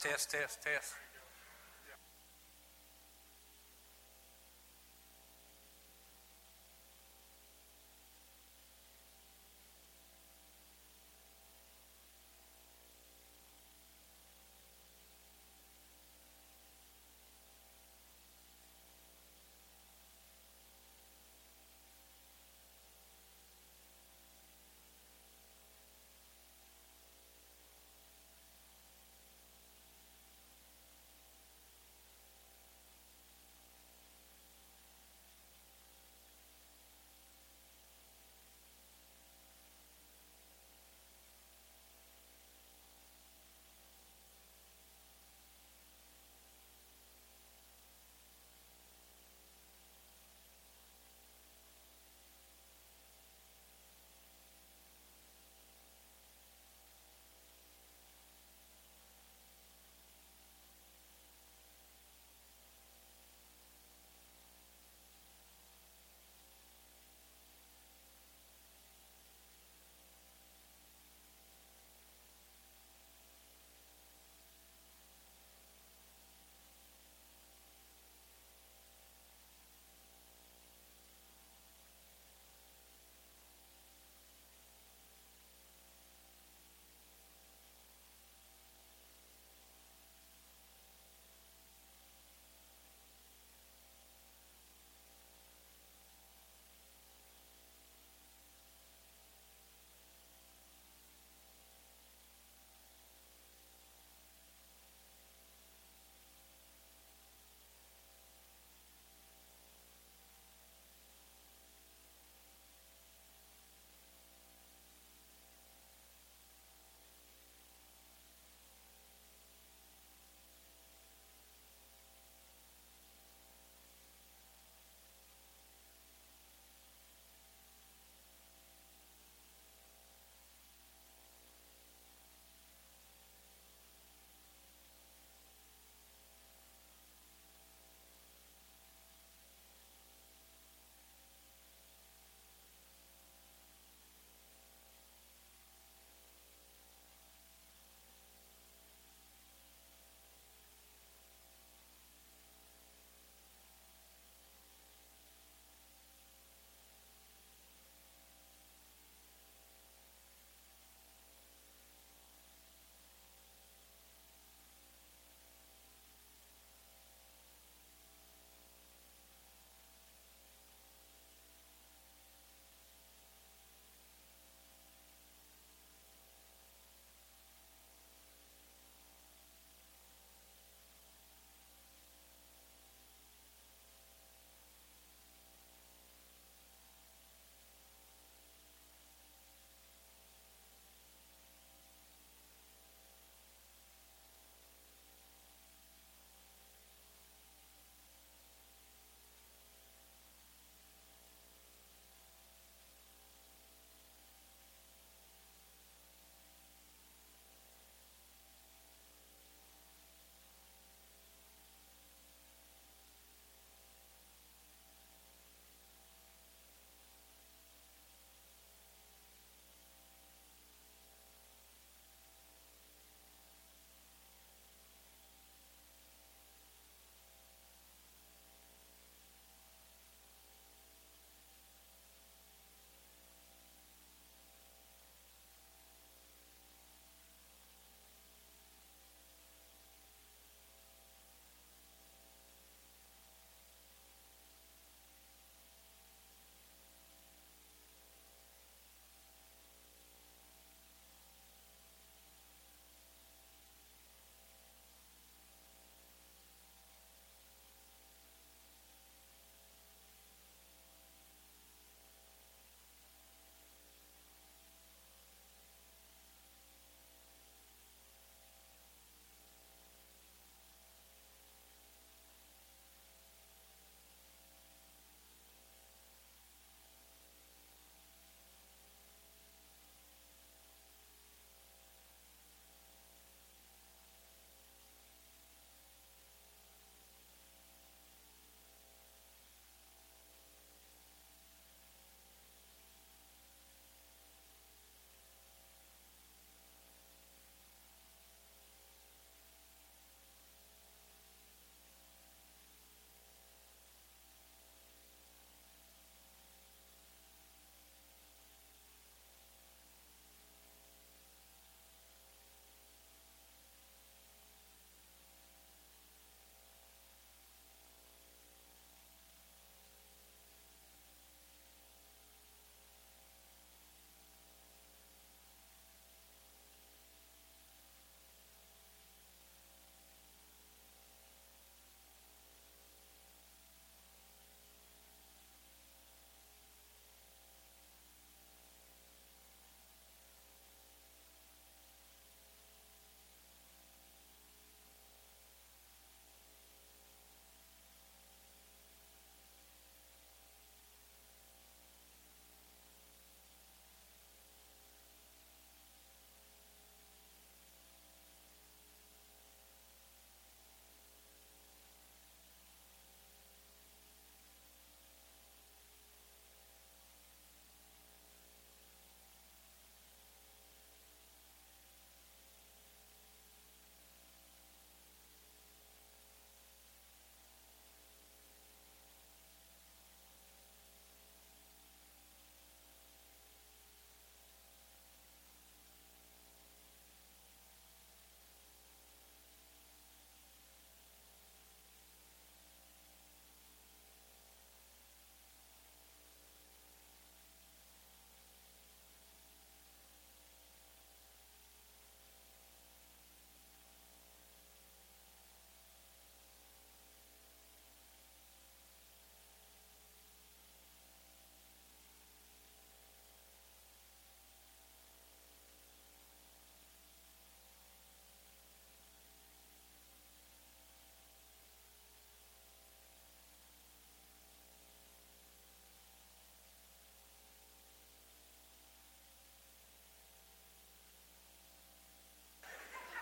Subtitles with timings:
[0.00, 1.07] Test, test, test.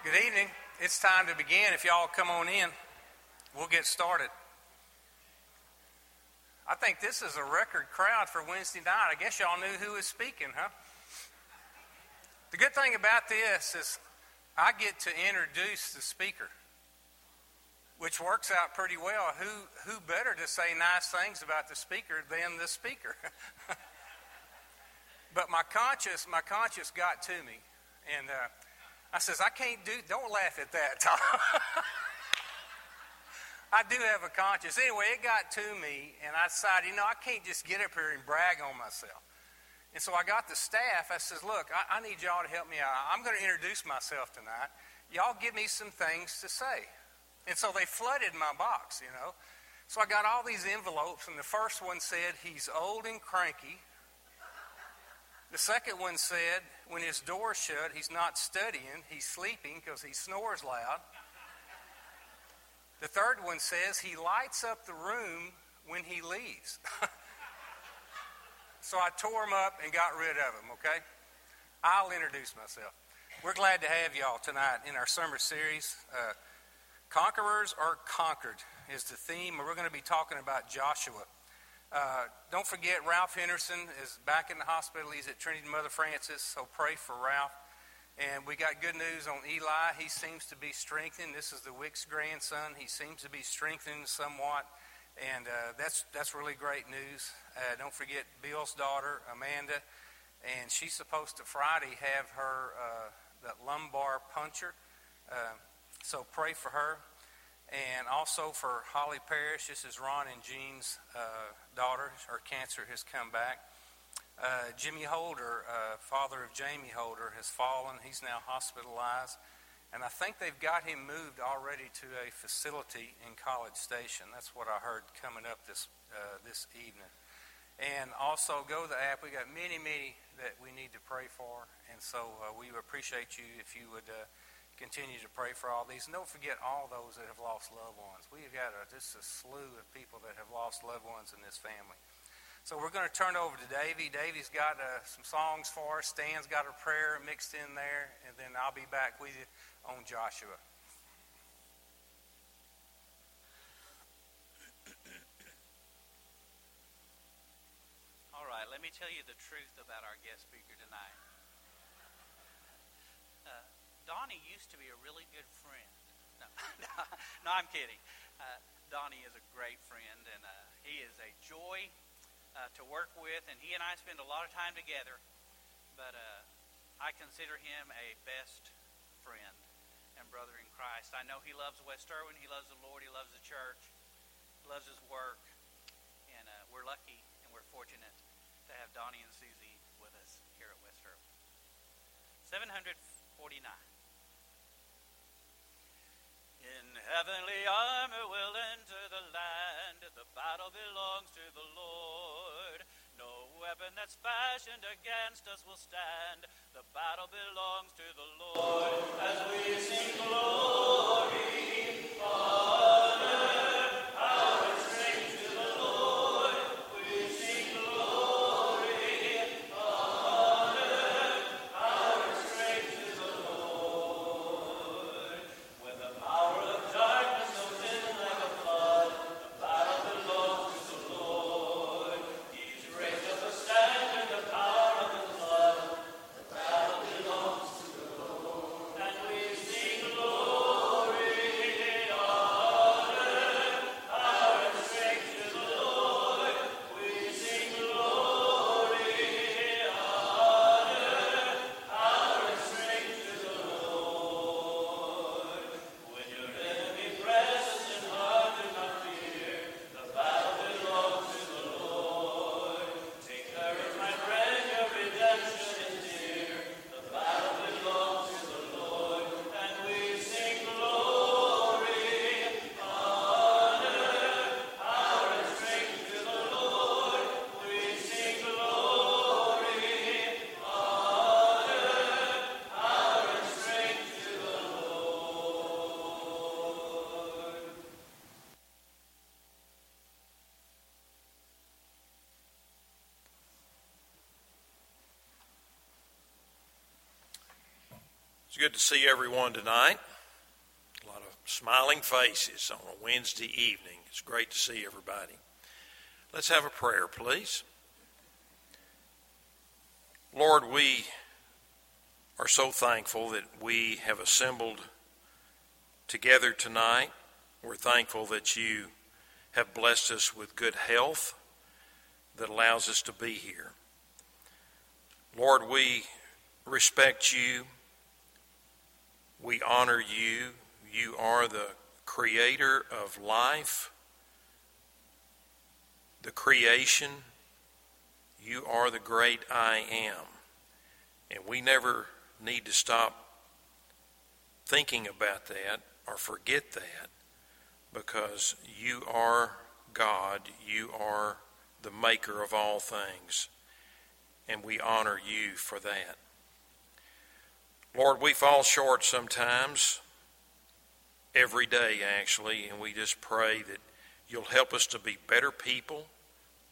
[0.06, 0.46] Good evening.
[0.78, 1.74] It's time to begin.
[1.74, 2.70] If y'all come on in,
[3.58, 4.28] we'll get started.
[6.62, 9.10] I think this is a record crowd for Wednesday night.
[9.10, 10.68] I guess y'all knew who was speaking, huh?
[12.52, 13.98] The good thing about this is
[14.56, 16.54] I get to introduce the speaker,
[17.98, 19.34] which works out pretty well.
[19.40, 23.16] Who, who better to say nice things about the speaker than the speaker?
[25.34, 27.58] but my conscience, my conscience got to me.
[28.16, 28.46] And uh,
[29.12, 31.18] I says, I can't do, don't laugh at that, Tom.
[33.72, 34.78] I do have a conscience.
[34.78, 37.92] Anyway, it got to me, and I decided, you know, I can't just get up
[37.94, 39.20] here and brag on myself.
[39.92, 41.10] And so I got the staff.
[41.10, 42.92] I says, look, I, I need y'all to help me out.
[43.10, 44.70] I'm going to introduce myself tonight.
[45.10, 46.86] Y'all give me some things to say.
[47.46, 49.32] And so they flooded my box, you know.
[49.88, 53.78] So I got all these envelopes, and the first one said, he's old and cranky.
[55.52, 60.12] The second one said, when his door's shut, he's not studying, he's sleeping because he
[60.12, 61.00] snores loud.
[63.00, 65.52] The third one says he lights up the room
[65.86, 66.78] when he leaves.
[68.80, 71.04] so I tore them up and got rid of them, okay?
[71.84, 72.92] I'll introduce myself.
[73.44, 75.94] We're glad to have y'all tonight in our summer series.
[76.12, 76.32] Uh,
[77.10, 78.56] Conquerors are Conquered
[78.92, 81.22] is the theme, and we're going to be talking about Joshua.
[81.92, 85.10] Uh, don't forget, Ralph Henderson is back in the hospital.
[85.10, 87.54] He's at Trinity Mother Frances, so pray for Ralph.
[88.18, 89.94] And we got good news on Eli.
[89.98, 91.34] He seems to be strengthened.
[91.36, 92.74] This is the Wicks grandson.
[92.76, 94.66] He seems to be strengthened somewhat.
[95.36, 97.30] And uh, that's, that's really great news.
[97.56, 99.78] Uh, don't forget Bill's daughter, Amanda.
[100.42, 103.08] And she's supposed to Friday have her uh,
[103.44, 104.74] that lumbar puncture.
[105.30, 105.54] Uh,
[106.02, 106.98] so pray for her
[107.70, 109.66] and also for Holly Parrish.
[109.66, 112.14] This is Ron and Jean's uh, daughter.
[112.28, 113.66] Her cancer has come back.
[114.38, 117.96] Uh, Jimmy Holder, uh, father of Jamie Holder, has fallen.
[118.04, 119.40] He's now hospitalized.
[119.94, 124.28] And I think they've got him moved already to a facility in College Station.
[124.34, 127.10] That's what I heard coming up this, uh, this evening.
[127.80, 129.20] And also, go to the app.
[129.24, 131.68] We got many, many that we need to pray for.
[131.92, 134.28] And so uh, we appreciate you if you would uh,
[134.76, 136.04] continue to pray for all these.
[136.04, 138.28] And don't forget all those that have lost loved ones.
[138.28, 141.56] We've got a, just a slew of people that have lost loved ones in this
[141.56, 141.96] family.
[142.62, 144.10] So we're going to turn over to Davy.
[144.10, 146.10] Davy's got uh, some songs for us.
[146.10, 148.12] Stan's got a prayer mixed in there.
[148.28, 149.46] And then I'll be back with you
[149.86, 150.58] on Joshua.
[158.34, 161.25] All right, let me tell you the truth about our guest speaker tonight.
[164.06, 165.90] Donnie used to be a really good friend.
[166.84, 166.92] No,
[167.48, 167.96] no, I'm kidding.
[168.36, 168.60] Uh,
[168.92, 170.52] Donnie is a great friend, and uh,
[170.84, 171.88] he is a joy
[172.52, 175.16] uh, to work with, and he and I spend a lot of time together.
[175.96, 176.44] But uh,
[177.00, 178.68] I consider him a best
[179.24, 179.56] friend
[180.20, 181.16] and brother in Christ.
[181.16, 182.36] I know he loves West Erwin.
[182.36, 183.00] He loves the Lord.
[183.00, 183.80] He loves the church.
[184.60, 185.40] He loves his work.
[186.36, 188.16] And uh, we're lucky and we're fortunate
[188.68, 191.32] to have Donnie and Susie with us here at West Erwin.
[192.52, 193.95] 749.
[196.66, 200.02] In heavenly armor we'll enter the land.
[200.18, 202.82] The battle belongs to the Lord.
[203.14, 206.50] No weapon that's fashioned against us will stand.
[206.74, 208.98] The battle belongs to the Lord.
[209.22, 211.45] As we sing glory,
[298.66, 299.96] good to see everyone tonight.
[301.04, 304.00] A lot of smiling faces on a Wednesday evening.
[304.08, 305.34] It's great to see everybody.
[306.34, 307.62] Let's have a prayer, please.
[310.36, 311.04] Lord, we
[312.40, 314.80] are so thankful that we have assembled
[316.08, 317.10] together tonight.
[317.62, 318.86] We're thankful that you
[319.52, 321.34] have blessed us with good health
[322.36, 323.70] that allows us to be here.
[325.38, 326.02] Lord, we
[326.64, 327.66] respect you
[329.46, 330.48] we honor you.
[330.92, 331.68] You are the
[332.04, 333.92] creator of life,
[336.22, 337.10] the creation.
[338.42, 340.24] You are the great I am.
[341.30, 342.06] And we never
[342.44, 343.24] need to stop
[344.66, 347.08] thinking about that or forget that
[347.94, 349.58] because you are
[349.94, 350.42] God.
[350.66, 351.36] You are
[351.82, 353.48] the maker of all things.
[354.48, 356.16] And we honor you for that.
[357.96, 360.00] Lord, we fall short sometimes,
[361.34, 363.78] every day actually, and we just pray that
[364.28, 366.06] you'll help us to be better people,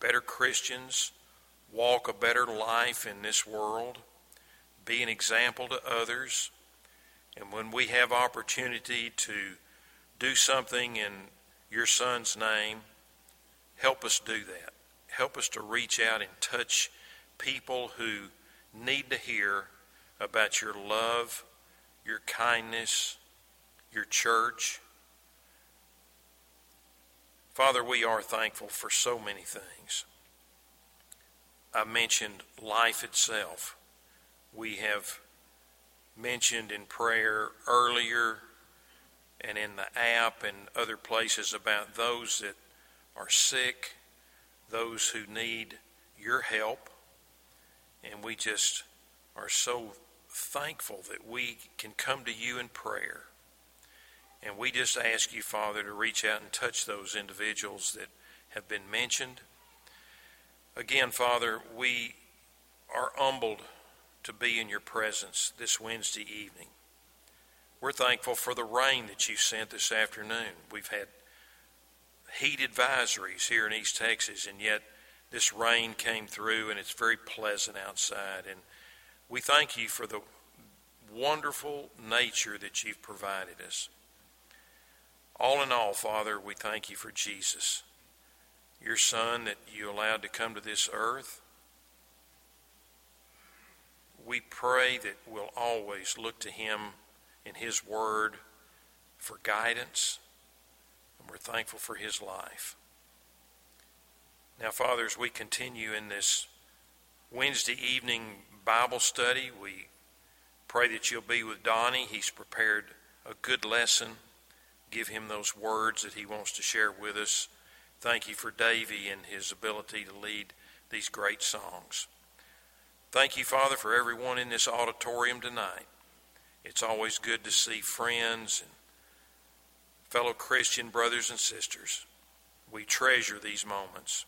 [0.01, 1.13] better Christians,
[1.73, 3.99] walk a better life in this world,
[4.85, 6.51] be an example to others.
[7.39, 9.55] And when we have opportunity to
[10.19, 11.13] do something in
[11.71, 12.81] your son's name,
[13.77, 14.75] help us do that.
[15.09, 16.91] Help us to reach out and touch
[17.39, 18.29] people who
[18.75, 19.69] need to hear
[20.25, 21.45] about your love,
[22.05, 23.19] your kindness,
[23.93, 24.81] your church.
[27.53, 30.05] Father, we are thankful for so many things.
[31.73, 33.77] I mentioned life itself.
[34.53, 35.21] We have
[36.17, 38.39] mentioned in prayer earlier
[39.41, 42.55] and in the app and other places about those that
[43.17, 43.95] are sick,
[44.71, 45.79] those who need
[46.19, 46.89] your help.
[48.03, 48.85] And we just
[49.37, 49.93] are so
[50.35, 53.23] thankful that we can come to you in prayer.
[54.43, 58.09] And we just ask you, Father, to reach out and touch those individuals that
[58.51, 59.41] have been mentioned.
[60.77, 62.17] Again, Father, we
[62.95, 63.61] are humbled
[64.25, 66.69] to be in your presence this Wednesday evening.
[67.81, 70.55] We're thankful for the rain that you sent this afternoon.
[70.73, 71.07] We've had
[72.41, 74.83] heat advisories here in East Texas, and yet
[75.31, 78.45] this rain came through, and it's very pleasant outside.
[78.51, 78.61] And
[79.29, 80.21] we thank you for the
[81.13, 83.89] wonderful nature that you've provided us.
[85.39, 87.83] All in all, Father, we thank you for Jesus,
[88.81, 91.41] your Son that you allowed to come to this earth.
[94.25, 96.81] We pray that we'll always look to him
[97.45, 98.35] in his word
[99.19, 100.19] for guidance,
[101.19, 102.77] and we're thankful for his life.
[104.61, 106.47] Now, Father, as we continue in this
[107.33, 108.23] Wednesday evening
[108.65, 109.51] Bible study.
[109.61, 109.87] We
[110.69, 112.07] pray that you'll be with Donnie.
[112.07, 112.87] He's prepared
[113.27, 114.09] a good lesson.
[114.91, 117.49] Give him those words that he wants to share with us.
[118.01, 120.53] Thank you for Davy and his ability to lead
[120.91, 122.07] these great songs.
[123.13, 125.87] Thank you, Father, for everyone in this auditorium tonight.
[126.65, 128.71] It's always good to see friends and
[130.09, 132.07] fellow Christian brothers and sisters.
[132.73, 134.25] We treasure these moments.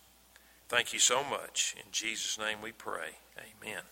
[0.68, 1.74] Thank you so much.
[1.78, 3.18] In Jesus' name we pray.
[3.38, 3.82] Amen.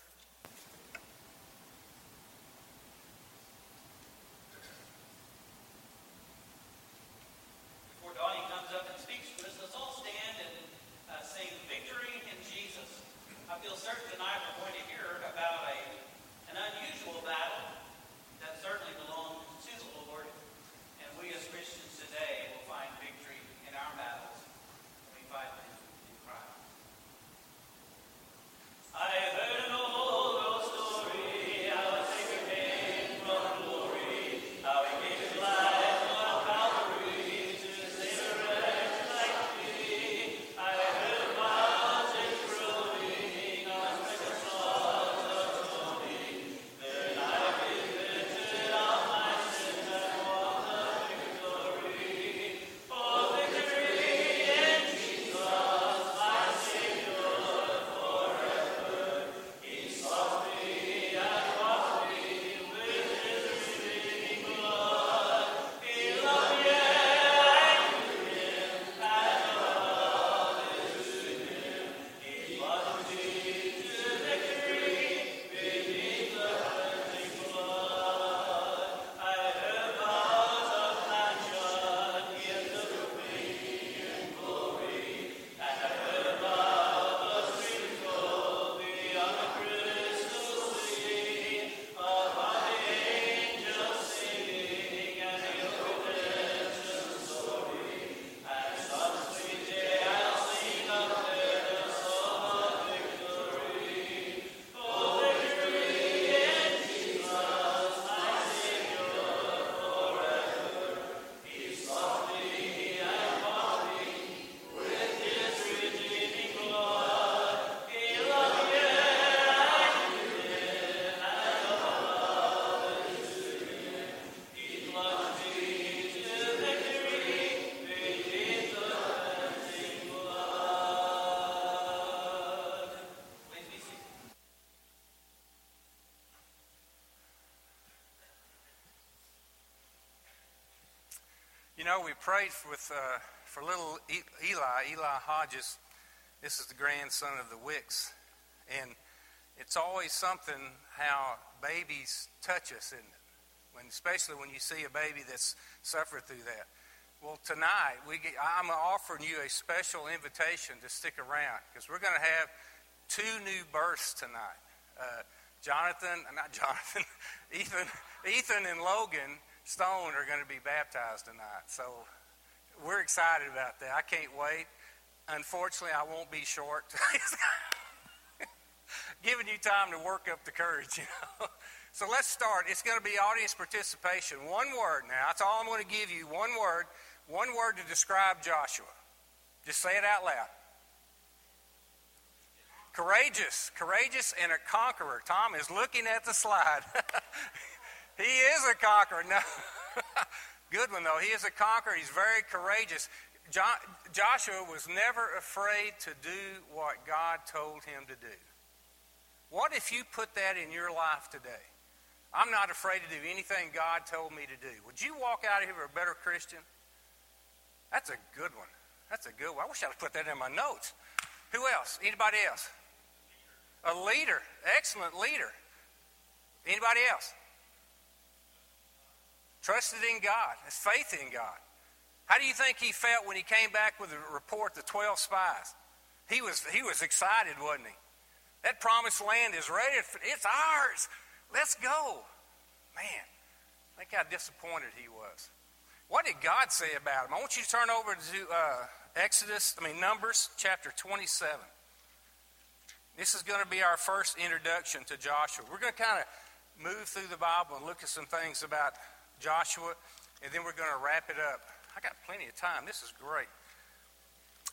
[141.85, 145.77] You know, we prayed with uh, for little Eli, Eli Hodges.
[146.41, 148.11] This is the grandson of the Wicks,
[148.81, 148.89] and
[149.55, 150.57] it's always something
[150.97, 153.21] how babies touch us, isn't it?
[153.77, 156.65] When, especially when you see a baby that's suffered through that.
[157.21, 162.01] Well, tonight we get, I'm offering you a special invitation to stick around because we're
[162.01, 162.49] going to have
[163.13, 164.57] two new births tonight.
[164.97, 165.21] Uh,
[165.61, 167.05] Jonathan, not Jonathan,
[167.53, 167.85] Ethan,
[168.25, 171.65] Ethan and Logan Stone are going to be baptized tonight.
[171.65, 171.83] So
[172.85, 173.97] we're excited about that.
[173.97, 174.69] I can't wait.
[175.27, 176.85] Unfortunately, I won't be short.
[179.23, 181.03] Giving you time to work up the courage, you
[181.41, 181.47] know.
[181.91, 182.65] So let's start.
[182.69, 184.37] It's going to be audience participation.
[184.45, 185.33] One word now.
[185.33, 186.27] That's all I'm going to give you.
[186.27, 186.85] One word.
[187.27, 188.93] One word to describe Joshua.
[189.65, 190.53] Just say it out loud.
[192.93, 195.21] Courageous, courageous, and a conqueror.
[195.25, 196.81] Tom is looking at the slide.
[198.17, 199.23] he is a conqueror.
[199.29, 199.39] No.
[200.71, 201.19] Good one, though.
[201.21, 201.93] He is a conqueror.
[201.97, 203.09] He's very courageous.
[203.51, 208.35] Joshua was never afraid to do what God told him to do.
[209.49, 211.63] What if you put that in your life today?
[212.33, 214.73] I'm not afraid to do anything God told me to do.
[214.85, 216.59] Would you walk out of here a better Christian?
[217.91, 218.67] That's a good one.
[219.09, 219.63] That's a good one.
[219.63, 220.91] I wish I'd put that in my notes.
[221.53, 221.99] Who else?
[222.01, 222.67] Anybody else?
[223.85, 224.41] A leader.
[224.75, 225.53] Excellent leader.
[226.65, 227.31] Anybody else?
[229.65, 230.61] Trusted in God.
[230.61, 231.57] Has faith in God.
[232.29, 235.17] How do you think he felt when he came back with a report, the 12
[235.17, 235.73] spies?
[236.29, 237.97] He was, he was excited, wasn't he?
[238.61, 239.97] That promised land is ready.
[240.21, 241.09] It's ours.
[241.51, 242.21] Let's go.
[242.93, 243.25] Man,
[243.97, 245.49] think how disappointed he was.
[246.09, 247.33] What did God say about him?
[247.33, 248.85] I want you to turn over to uh,
[249.17, 251.57] Exodus, I mean, Numbers chapter 27.
[253.17, 255.65] This is going to be our first introduction to Joshua.
[255.71, 256.29] We're going to kind of
[256.77, 258.93] move through the Bible and look at some things about
[259.39, 259.93] Joshua,
[260.43, 261.61] and then we're going to wrap it up.
[261.95, 262.85] I got plenty of time.
[262.85, 263.47] This is great.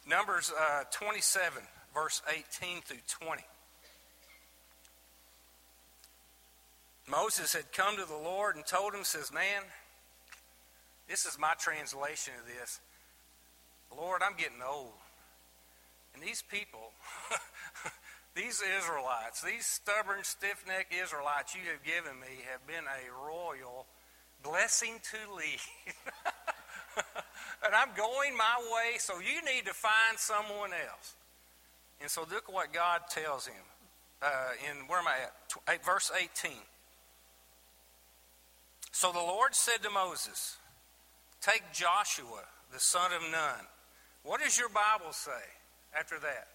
[0.07, 1.62] Numbers uh, 27,
[1.94, 3.42] verse 18 through 20.
[7.09, 9.62] Moses had come to the Lord and told him, says, Man,
[11.09, 12.81] this is my translation of this.
[13.96, 14.94] Lord, I'm getting old.
[16.14, 16.92] And these people,
[18.35, 23.87] these Israelites, these stubborn, stiff necked Israelites you have given me have been a royal
[24.42, 25.61] blessing to lead.
[27.64, 31.14] and I'm going my way, so you need to find someone else.
[32.00, 33.62] And so look what God tells him.
[34.20, 34.28] Uh,
[34.70, 35.16] in where am I
[35.72, 35.85] at?
[35.85, 36.52] Verse 18.
[38.92, 40.59] So the Lord said to Moses,
[41.40, 43.66] Take Joshua, the son of Nun.
[44.22, 45.31] What does your Bible say
[45.98, 46.48] after that?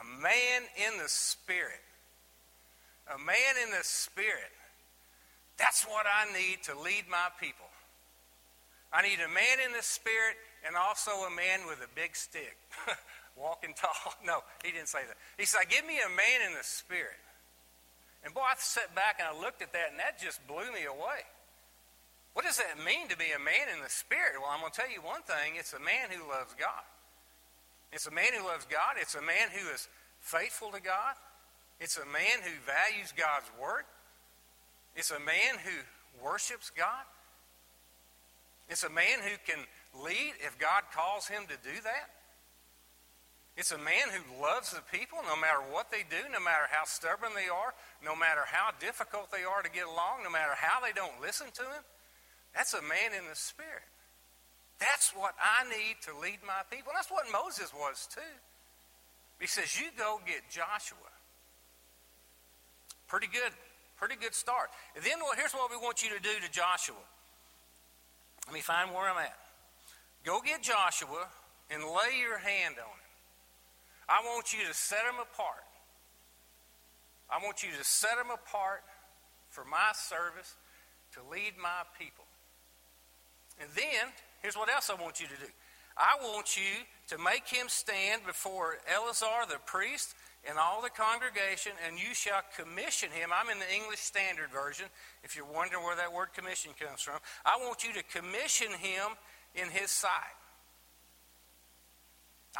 [0.00, 1.82] A man in the Spirit.
[3.12, 4.52] A man in the Spirit.
[5.62, 7.70] That's what I need to lead my people.
[8.90, 10.34] I need a man in the Spirit
[10.66, 12.58] and also a man with a big stick.
[13.38, 14.18] Walking tall.
[14.26, 15.14] No, he didn't say that.
[15.38, 17.22] He said, Give me a man in the Spirit.
[18.26, 20.82] And boy, I sat back and I looked at that, and that just blew me
[20.82, 21.22] away.
[22.34, 24.42] What does that mean to be a man in the Spirit?
[24.42, 26.82] Well, I'm going to tell you one thing it's a man who loves God.
[27.94, 28.98] It's a man who loves God.
[28.98, 29.86] It's a man who is
[30.18, 31.14] faithful to God.
[31.78, 33.86] It's a man who values God's Word.
[34.96, 37.04] It's a man who worships God.
[38.68, 39.64] It's a man who can
[40.04, 42.10] lead if God calls him to do that.
[43.56, 46.84] It's a man who loves the people no matter what they do, no matter how
[46.84, 50.80] stubborn they are, no matter how difficult they are to get along, no matter how
[50.80, 51.84] they don't listen to him.
[52.54, 53.84] That's a man in the Spirit.
[54.80, 56.92] That's what I need to lead my people.
[56.94, 58.34] That's what Moses was too.
[59.38, 61.12] He says, You go get Joshua.
[63.06, 63.52] Pretty good.
[64.02, 64.66] Pretty good start.
[64.96, 66.98] Then well, here's what we want you to do to Joshua.
[68.48, 69.38] Let me find where I'm at.
[70.24, 71.30] Go get Joshua
[71.70, 73.12] and lay your hand on him.
[74.08, 75.62] I want you to set him apart.
[77.30, 78.82] I want you to set him apart
[79.50, 80.56] for my service
[81.14, 82.24] to lead my people.
[83.60, 84.10] And then,
[84.42, 85.52] here's what else I want you to do.
[85.96, 86.82] I want you
[87.14, 90.16] to make him stand before Eleazar the priest
[90.48, 93.30] and all the congregation, and you shall commission him.
[93.30, 94.86] I'm in the English Standard Version,
[95.22, 97.18] if you're wondering where that word commission comes from.
[97.44, 99.14] I want you to commission him
[99.54, 100.36] in his sight.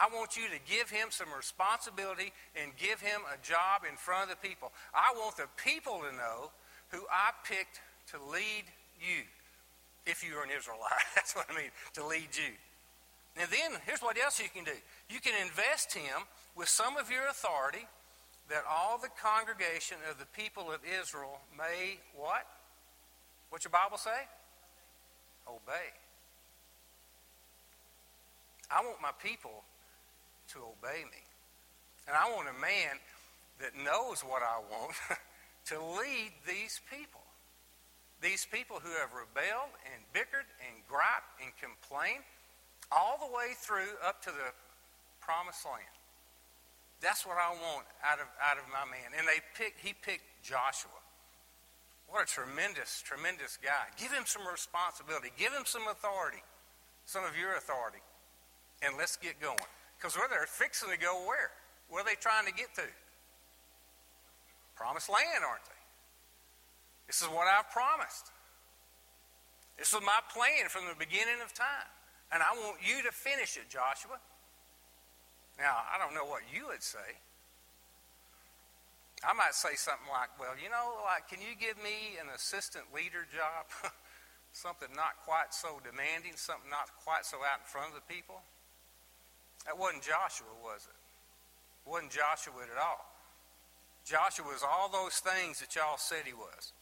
[0.01, 4.31] I want you to give him some responsibility and give him a job in front
[4.31, 4.73] of the people.
[4.95, 6.51] I want the people to know
[6.89, 7.81] who I picked
[8.13, 8.65] to lead
[8.97, 9.25] you
[10.07, 10.93] if you are an Israelite.
[11.15, 12.55] That's what I mean, to lead you.
[13.37, 14.77] And then here's what else you can do
[15.09, 17.87] you can invest him with some of your authority
[18.51, 22.47] that all the congregation of the people of Israel may what?
[23.51, 24.29] What's your Bible say?
[25.49, 25.91] obey.
[28.71, 29.65] I want my people
[30.55, 31.23] to obey me.
[32.09, 32.99] And I want a man
[33.61, 34.97] that knows what I want
[35.71, 37.21] to lead these people.
[38.23, 42.23] These people who have rebelled and bickered and griped and complained
[42.93, 44.53] all the way through up to the
[45.21, 45.97] promised land.
[47.01, 49.11] That's what I want out of, out of my man.
[49.19, 50.95] And they picked, he picked Joshua.
[52.07, 53.91] What a tremendous, tremendous guy.
[53.97, 55.33] Give him some responsibility.
[55.35, 56.45] Give him some authority,
[57.07, 58.05] some of your authority.
[58.85, 59.67] And let's get going.
[59.97, 61.51] Because where they're fixing to go where?
[61.89, 62.87] Where are they trying to get to?
[64.77, 65.83] Promised land, aren't they?
[67.07, 68.31] This is what I've promised.
[69.79, 71.91] This was my plan from the beginning of time.
[72.33, 74.17] And I want you to finish it, Joshua.
[75.61, 77.21] Now, I don't know what you would say.
[79.23, 82.91] I might say something like, well, you know, like, can you give me an assistant
[82.91, 83.69] leader job?
[84.53, 88.43] something not quite so demanding, something not quite so out in front of the people?
[89.69, 90.99] That wasn't Joshua, was it?
[91.85, 93.07] wasn't Joshua at all.
[94.05, 96.73] Joshua was all those things that y'all said he was.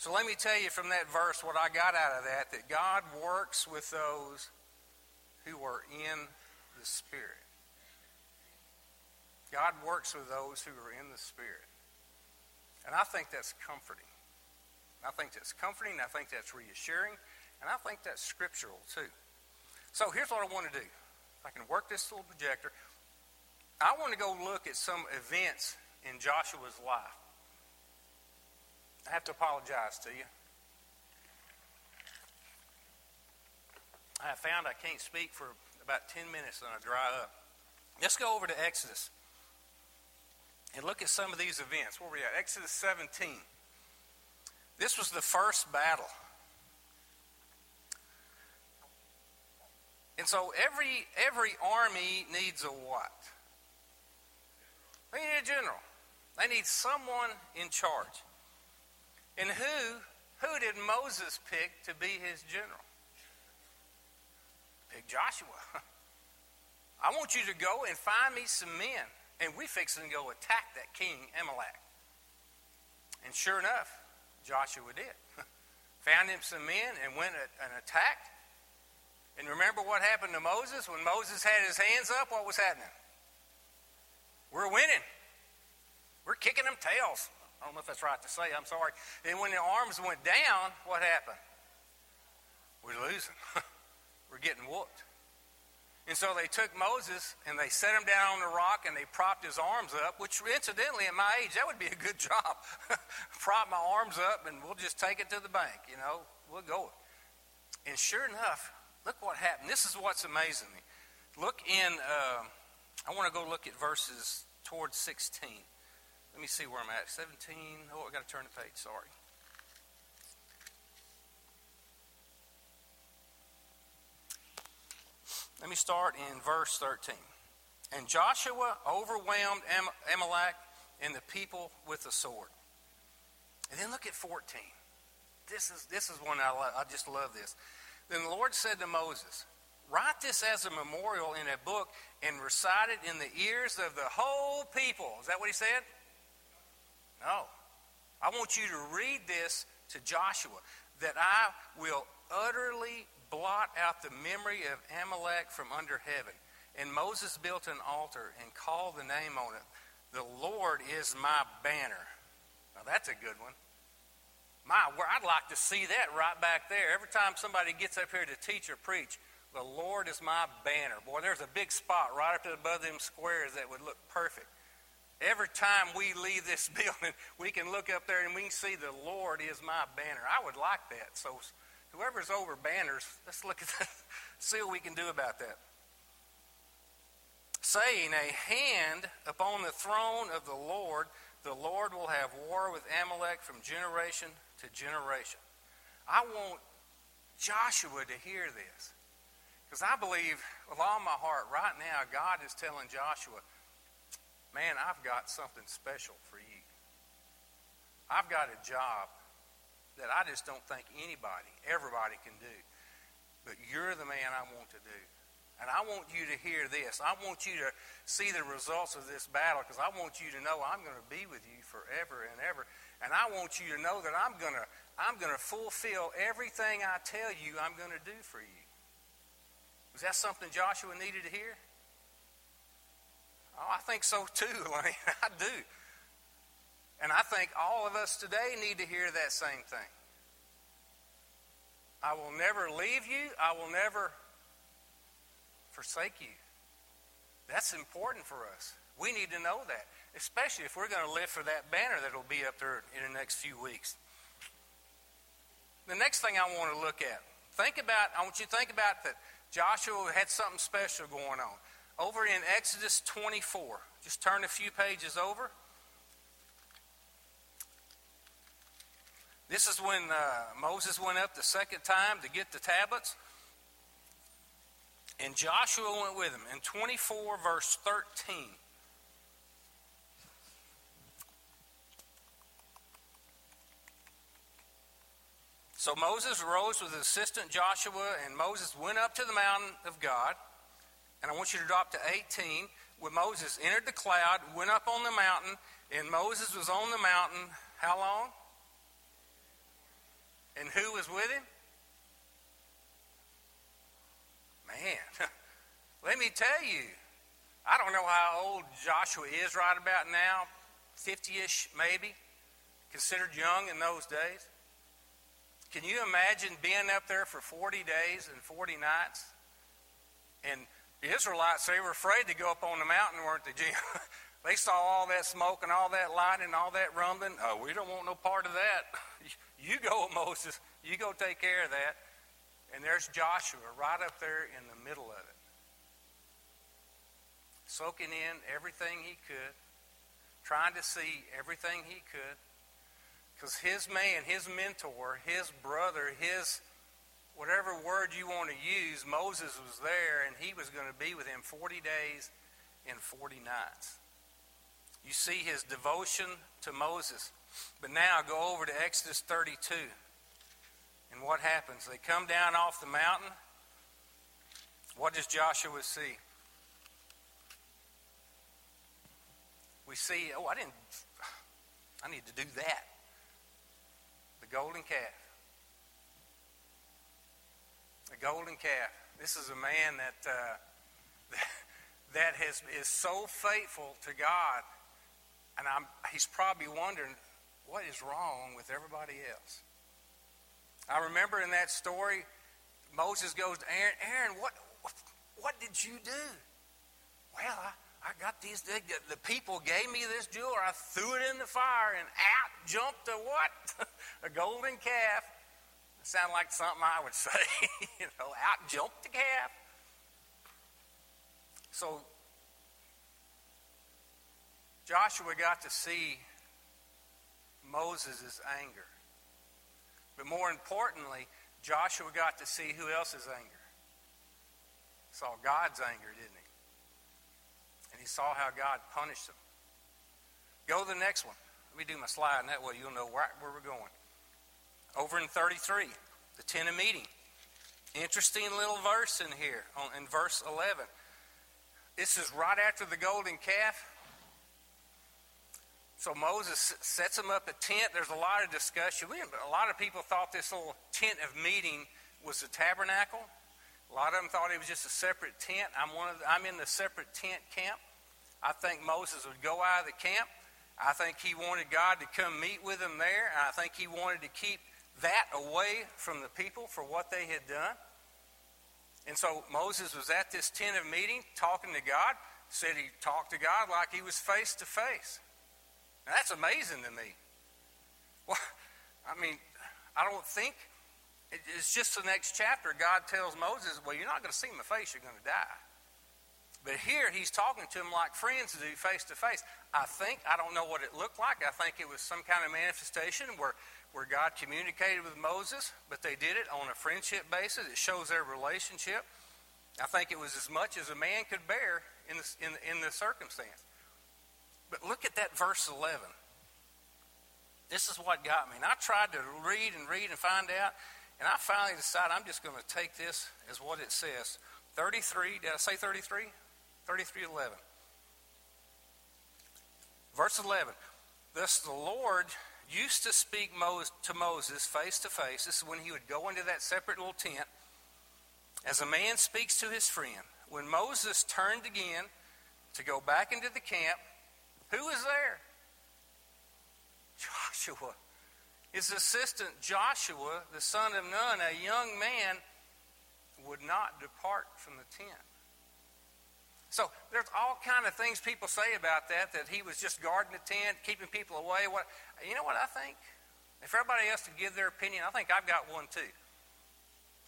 [0.00, 2.72] So let me tell you from that verse what I got out of that that
[2.72, 4.48] God works with those
[5.44, 6.24] who are in
[6.80, 7.44] the Spirit.
[9.52, 11.68] God works with those who are in the Spirit.
[12.88, 14.08] And I think that's comforting.
[15.04, 16.00] I think that's comforting.
[16.00, 17.20] I think that's reassuring.
[17.60, 19.12] And I think that's scriptural too.
[19.92, 20.80] So here's what I want to do.
[20.80, 22.72] If I can work this little projector,
[23.84, 25.76] I want to go look at some events
[26.08, 27.19] in Joshua's life.
[29.08, 30.24] I have to apologize to you.
[34.22, 35.46] I have found I can't speak for
[35.82, 37.32] about 10 minutes and I dry up.
[38.02, 39.10] Let's go over to Exodus
[40.76, 42.00] and look at some of these events.
[42.00, 42.38] Where we at?
[42.38, 43.28] Exodus 17.
[44.78, 46.08] This was the first battle.
[50.18, 53.12] And so every every army needs a what?
[55.12, 55.80] They need a general.
[56.38, 58.22] They need someone in charge.
[59.40, 59.96] And who
[60.44, 62.84] who did Moses pick to be his general?
[64.92, 65.56] Pick Joshua.
[67.04, 69.04] I want you to go and find me some men,
[69.40, 71.72] and we fixing to go attack that king Amalek.
[73.24, 73.88] And sure enough,
[74.44, 75.16] Joshua did.
[76.08, 78.28] Found him some men and went and attacked.
[79.40, 80.84] And remember what happened to Moses?
[80.84, 82.92] When Moses had his hands up, what was happening?
[84.52, 85.04] We're winning.
[86.28, 87.28] We're kicking them tails.
[87.60, 88.50] I don't know if that's right to say.
[88.56, 88.92] I'm sorry.
[89.28, 91.40] And when the arms went down, what happened?
[92.80, 93.36] We're losing.
[94.32, 95.04] We're getting whooped.
[96.08, 99.04] And so they took Moses and they set him down on the rock and they
[99.12, 102.58] propped his arms up, which incidentally, at my age, that would be a good job.
[103.38, 106.66] Prop my arms up and we'll just take it to the bank, you know, we'll
[106.66, 106.90] go.
[107.86, 108.72] And sure enough,
[109.06, 109.68] look what happened.
[109.68, 110.82] This is what's amazing me.
[111.38, 112.42] Look in, uh,
[113.06, 115.48] I want to go look at verses towards 16.
[116.32, 117.10] Let me see where I'm at.
[117.10, 117.54] 17.
[117.94, 119.08] Oh, I got to turn the page, sorry.
[125.60, 127.14] Let me start in verse 13.
[127.96, 129.62] And Joshua overwhelmed
[130.14, 130.54] Amalek
[131.02, 132.48] and the people with the sword.
[133.70, 134.60] And then look at 14.
[135.50, 137.56] This is, this is one I, love, I just love this.
[138.08, 139.44] Then the Lord said to Moses,
[139.90, 141.88] Write this as a memorial in a book
[142.22, 145.18] and recite it in the ears of the whole people.
[145.20, 145.82] Is that what he said?
[147.20, 147.44] No.
[148.22, 150.60] I want you to read this to Joshua
[151.00, 156.34] that I will utterly blot out the memory of Amalek from under heaven.
[156.78, 159.66] And Moses built an altar and called the name on it.
[160.12, 162.04] The Lord is my banner.
[162.74, 163.54] Now that's a good one.
[164.66, 166.94] My, I'd like to see that right back there.
[166.94, 169.18] Every time somebody gets up here to teach or preach,
[169.54, 171.02] the Lord is my banner.
[171.02, 174.46] Boy, there's a big spot right up above them squares that would look perfect.
[175.20, 178.76] Every time we leave this building, we can look up there and we can see
[178.76, 180.22] the Lord is my banner.
[180.24, 181.14] I would like that.
[181.14, 181.40] So
[181.92, 183.88] Whoever's over banners, let's look at that,
[184.38, 185.58] see what we can do about that.
[187.62, 191.06] Saying, A hand upon the throne of the Lord,
[191.42, 194.28] the Lord will have war with Amalek from generation
[194.62, 195.40] to generation.
[196.08, 196.60] I want
[197.38, 198.92] Joshua to hear this.
[199.68, 203.38] Because I believe with all my heart, right now, God is telling Joshua,
[204.54, 206.62] man, I've got something special for you.
[208.10, 209.06] I've got a job
[209.98, 212.56] that I just don't think anybody, everybody can do.
[213.46, 215.00] But you're the man I want to do.
[215.60, 217.04] And I want you to hear this.
[217.04, 217.68] I want you to
[218.08, 221.08] see the results of this battle because I want you to know I'm going to
[221.12, 222.64] be with you forever and ever.
[223.04, 224.64] And I want you to know that I'm going to,
[224.96, 228.64] I'm going to fulfill everything I tell you I'm going to do for you.
[229.92, 231.60] Was that something Joshua needed to hear?
[233.60, 234.46] Oh, I think so too.
[234.74, 235.44] I do.
[237.02, 239.90] And I think all of us today need to hear that same thing.
[242.02, 243.28] I will never leave you.
[243.40, 244.12] I will never
[245.72, 246.32] forsake you.
[247.48, 248.72] That's important for us.
[248.98, 252.14] We need to know that, especially if we're going to live for that banner that
[252.14, 253.96] will be up there in the next few weeks.
[255.88, 257.20] The next thing I want to look at,
[257.56, 259.16] think about, I want you to think about that
[259.50, 261.56] Joshua had something special going on.
[262.00, 265.50] Over in Exodus 24, just turn a few pages over.
[269.50, 270.14] This is when uh,
[270.58, 273.16] Moses went up the second time to get the tablets.
[275.22, 276.40] And Joshua went with him.
[276.54, 278.34] In 24, verse 13.
[285.76, 290.00] So Moses rose with his assistant Joshua, and Moses went up to the mountain of
[290.00, 290.34] God.
[291.22, 292.68] And I want you to drop to 18.
[292.98, 295.56] When Moses entered the cloud, went up on the mountain,
[295.90, 298.28] and Moses was on the mountain how long?
[300.56, 301.42] And who was with him?
[304.68, 305.28] Man,
[306.04, 306.84] let me tell you,
[307.66, 310.44] I don't know how old Joshua is right about now,
[310.96, 312.14] 50 ish maybe,
[312.92, 314.46] considered young in those days.
[315.72, 319.24] Can you imagine being up there for 40 days and 40 nights?
[320.44, 320.60] And
[321.02, 323.72] the Israelites, they were afraid to go up on the mountain, weren't they, Jim?
[324.44, 327.32] they saw all that smoke and all that lightning and all that rumbling.
[327.40, 328.98] Oh, we don't want no part of that.
[329.62, 330.58] You go, Moses.
[330.82, 332.00] You go take care of that.
[332.74, 335.38] And there's Joshua right up there in the middle of it,
[337.66, 339.52] soaking in everything he could,
[340.44, 342.40] trying to see everything he could.
[343.34, 346.62] Because his man, his mentor, his brother, his
[347.40, 351.14] whatever word you want to use, Moses was there and he was going to be
[351.14, 352.28] with him 40 days
[352.84, 353.96] and 40 nights.
[355.06, 356.26] You see his devotion
[356.68, 357.32] to Moses.
[357.80, 359.74] But now go over to Exodus 32.
[361.12, 361.88] And what happens?
[361.90, 363.32] They come down off the mountain.
[364.98, 366.20] What does Joshua see?
[369.88, 370.76] We see, oh, I didn't,
[372.04, 372.84] I need to do that.
[374.42, 375.19] The golden calf.
[378.10, 378.90] The golden calf.
[379.20, 380.56] This is a man that, uh,
[382.14, 384.66] that has, is so faithful to God.
[385.58, 387.14] And I'm, he's probably wondering,
[387.66, 389.62] what is wrong with everybody else?
[390.88, 392.26] I remember in that story,
[392.96, 394.52] Moses goes to Aaron, Aaron, what,
[395.36, 396.26] what did you do?
[397.34, 397.70] Well, I,
[398.02, 401.46] I got these, the, the people gave me this jewel, I threw it in the
[401.46, 403.86] fire, and out jumped a what?
[404.26, 405.22] a golden calf.
[406.00, 407.40] It sounded like something I would say.
[408.00, 409.50] you know, out jumped the calf.
[411.70, 412.00] So
[414.86, 416.18] Joshua got to see
[417.70, 418.88] Moses' anger.
[420.16, 421.28] But more importantly,
[421.62, 423.62] Joshua got to see who else's anger.
[425.12, 426.48] Saw God's anger, didn't he?
[427.92, 429.36] And he saw how God punished them.
[430.66, 431.36] Go to the next one.
[431.72, 433.90] Let me do my slide, and that way you'll know right where we're going.
[434.98, 435.86] Over in 33,
[436.36, 437.06] the tent of meeting.
[437.94, 439.64] Interesting little verse in here,
[439.98, 440.84] in verse 11.
[441.96, 443.76] This is right after the golden calf.
[445.98, 447.92] So Moses sets them up a tent.
[447.92, 449.08] There's a lot of discussion.
[449.12, 451.84] A lot of people thought this little tent of meeting
[452.24, 453.20] was the tabernacle.
[453.90, 455.68] A lot of them thought it was just a separate tent.
[455.76, 457.76] I'm one of the, I'm in the separate tent camp.
[458.40, 460.24] I think Moses would go out of the camp.
[460.80, 463.28] I think he wanted God to come meet with him there.
[463.36, 464.60] I think he wanted to keep
[465.02, 467.76] that away from the people for what they had done.
[469.06, 472.14] And so Moses was at this tent of meeting talking to God.
[472.48, 475.20] Said he talked to God like he was face to face.
[476.06, 477.14] Now, that's amazing to me.
[478.26, 478.38] Well,
[479.06, 479.38] I mean,
[479.96, 480.54] I don't think
[481.30, 482.74] it's just the next chapter.
[482.74, 485.58] God tells Moses, Well, you're not going to see my face, you're going to die.
[486.64, 489.42] But here he's talking to him like friends do, face to face.
[489.72, 491.40] I think, I don't know what it looked like.
[491.40, 493.54] I think it was some kind of manifestation where,
[493.92, 497.66] where God communicated with Moses, but they did it on a friendship basis.
[497.70, 499.02] It shows their relationship.
[499.82, 502.82] I think it was as much as a man could bear in the, in, in
[502.82, 503.66] the circumstance.
[504.70, 505.98] But look at that verse 11.
[507.70, 508.56] This is what got me.
[508.56, 510.74] And I tried to read and read and find out,
[511.18, 514.38] and I finally decided I'm just going to take this as what it says.
[514.76, 516.30] 33, did I say 33?
[516.86, 517.52] 33 11.
[520.16, 520.74] Verse 11.
[521.34, 522.26] Thus the Lord
[522.70, 523.52] used to speak
[524.02, 525.44] to Moses face to face.
[525.44, 527.46] This is when he would go into that separate little tent.
[528.64, 530.24] As a man speaks to his friend.
[530.48, 532.04] When Moses turned again
[532.74, 533.98] to go back into the camp,
[534.70, 535.38] who was there?
[537.16, 537.94] Joshua.
[538.72, 542.36] His assistant Joshua, the son of Nun, a young man,
[543.46, 545.20] would not depart from the tent.
[546.70, 550.32] So there's all kind of things people say about that, that he was just guarding
[550.32, 551.66] the tent, keeping people away.
[551.66, 551.90] What
[552.22, 552.94] you know what I think?
[553.60, 556.14] If everybody else to give their opinion, I think I've got one too.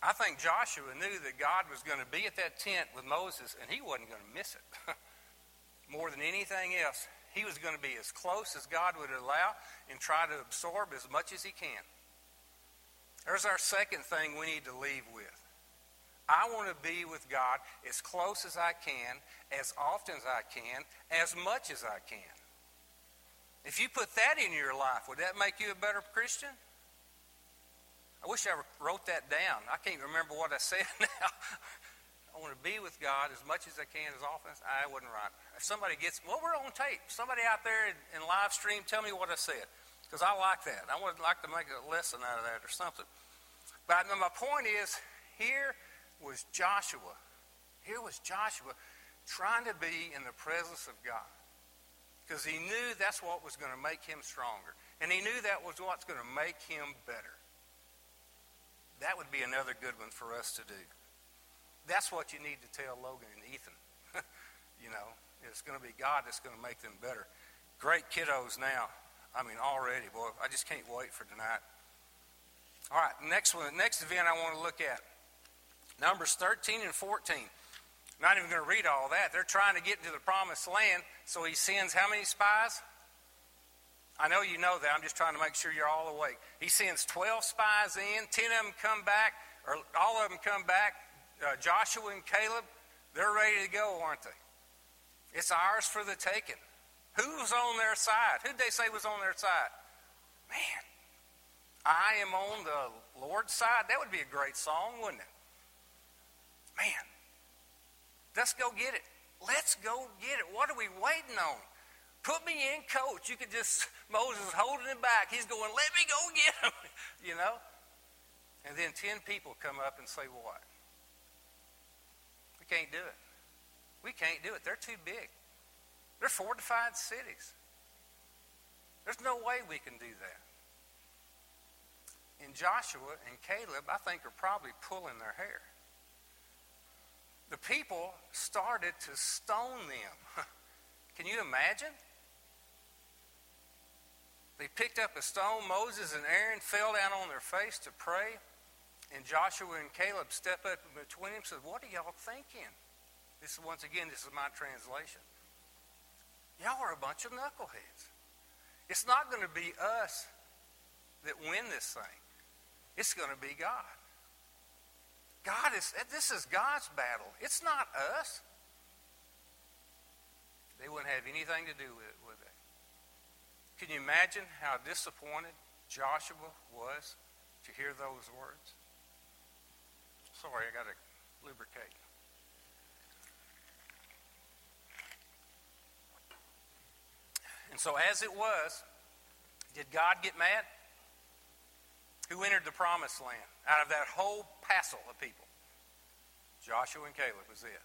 [0.02, 3.54] I think Joshua knew that God was going to be at that tent with Moses,
[3.60, 4.66] and he wasn't going to miss it.
[5.90, 9.54] More than anything else, he was going to be as close as God would allow
[9.90, 11.82] and try to absorb as much as he can.
[13.26, 15.41] There's our second thing we need to leave with.
[16.28, 19.18] I want to be with God as close as I can,
[19.58, 22.34] as often as I can, as much as I can.
[23.64, 26.50] If you put that in your life, would that make you a better Christian?
[28.22, 29.66] I wish I wrote that down.
[29.66, 31.30] I can't remember what I said now.
[32.32, 34.88] I want to be with God as much as I can, as often as I
[34.88, 35.30] wasn't right.
[35.58, 37.02] If somebody gets, well, we're on tape.
[37.10, 39.68] Somebody out there in, in live stream, tell me what I said.
[40.06, 40.88] Because I like that.
[40.88, 43.04] I would like to make a lesson out of that or something.
[43.84, 44.96] But my point is,
[45.36, 45.76] here
[46.22, 47.18] was Joshua.
[47.82, 48.72] Here was Joshua
[49.26, 51.26] trying to be in the presence of God
[52.24, 54.72] because he knew that's what was going to make him stronger.
[55.02, 57.34] And he knew that was what's going to make him better.
[59.02, 60.78] That would be another good one for us to do.
[61.90, 63.74] That's what you need to tell Logan and Ethan.
[64.82, 65.10] you know,
[65.42, 67.26] it's going to be God that's going to make them better.
[67.82, 68.86] Great kiddos now.
[69.34, 70.30] I mean, already, boy.
[70.38, 71.58] I just can't wait for tonight.
[72.94, 75.00] All right, next one, next event I want to look at
[76.00, 77.36] Numbers 13 and 14.
[78.20, 79.32] Not even going to read all that.
[79.32, 82.80] They're trying to get into the promised land, so he sends how many spies?
[84.20, 84.90] I know you know that.
[84.94, 86.38] I'm just trying to make sure you're all awake.
[86.60, 89.34] He sends 12 spies in, 10 of them come back,
[89.66, 90.94] or all of them come back.
[91.42, 92.62] Uh, Joshua and Caleb,
[93.14, 94.38] they're ready to go, aren't they?
[95.34, 96.60] It's ours for the taking.
[97.18, 98.46] Who's on their side?
[98.46, 99.72] Who'd they say was on their side?
[100.48, 100.82] Man,
[101.84, 103.88] I am on the Lord's side.
[103.88, 105.31] That would be a great song, wouldn't it?
[106.82, 107.06] Man,
[108.34, 109.06] let's go get it.
[109.38, 110.46] Let's go get it.
[110.50, 111.62] What are we waiting on?
[112.26, 113.30] Put me in, coach.
[113.30, 115.30] You could just, Moses holding him back.
[115.30, 116.74] He's going, let me go get him,
[117.30, 117.54] you know?
[118.66, 120.62] And then 10 people come up and say, what?
[122.58, 123.18] We can't do it.
[124.02, 124.66] We can't do it.
[124.66, 125.30] They're too big.
[126.18, 127.54] They're fortified cities.
[129.06, 130.40] There's no way we can do that.
[132.42, 135.62] And Joshua and Caleb, I think, are probably pulling their hair
[137.52, 140.16] the people started to stone them.
[141.16, 141.92] Can you imagine?
[144.56, 145.68] They picked up a stone.
[145.68, 148.40] Moses and Aaron fell down on their face to pray.
[149.12, 152.72] And Joshua and Caleb stepped up between them and said, What are y'all thinking?
[153.44, 155.20] This is once again, this is my translation.
[156.56, 158.08] Y'all are a bunch of knuckleheads.
[158.88, 160.24] It's not going to be us
[161.28, 162.16] that win this thing.
[162.96, 163.92] It's going to be God.
[165.44, 167.26] God is, this is God's battle.
[167.40, 167.88] It's not
[168.18, 168.40] us.
[170.80, 172.54] They wouldn't have anything to do with it, would they?
[173.78, 175.54] Can you imagine how disappointed
[175.88, 177.16] Joshua was
[177.66, 178.78] to hear those words?
[180.38, 180.94] Sorry, I got to
[181.46, 181.94] lubricate.
[187.70, 188.82] And so, as it was,
[189.74, 190.64] did God get mad?
[192.32, 195.44] Who entered the promised land out of that whole passel of people?
[196.64, 197.76] Joshua and Caleb was it.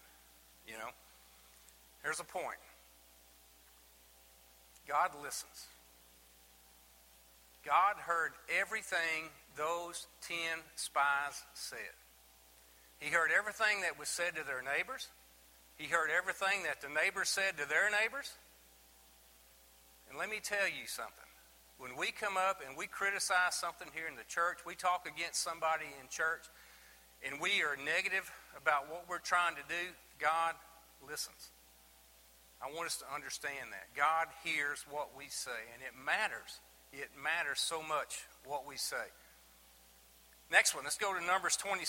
[0.66, 0.88] You know?
[2.02, 2.56] Here's a point
[4.88, 5.68] God listens.
[7.66, 9.28] God heard everything
[9.58, 11.92] those ten spies said.
[13.00, 15.10] He heard everything that was said to their neighbors.
[15.78, 18.32] He heard everything that the neighbors said to their neighbors.
[20.10, 21.27] And let me tell you something.
[21.78, 25.44] When we come up and we criticize something here in the church, we talk against
[25.44, 26.50] somebody in church,
[27.22, 28.26] and we are negative
[28.58, 30.58] about what we're trying to do, God
[31.06, 31.54] listens.
[32.58, 33.94] I want us to understand that.
[33.94, 36.58] God hears what we say, and it matters.
[36.90, 39.14] It matters so much what we say.
[40.50, 41.86] Next one, let's go to Numbers 27.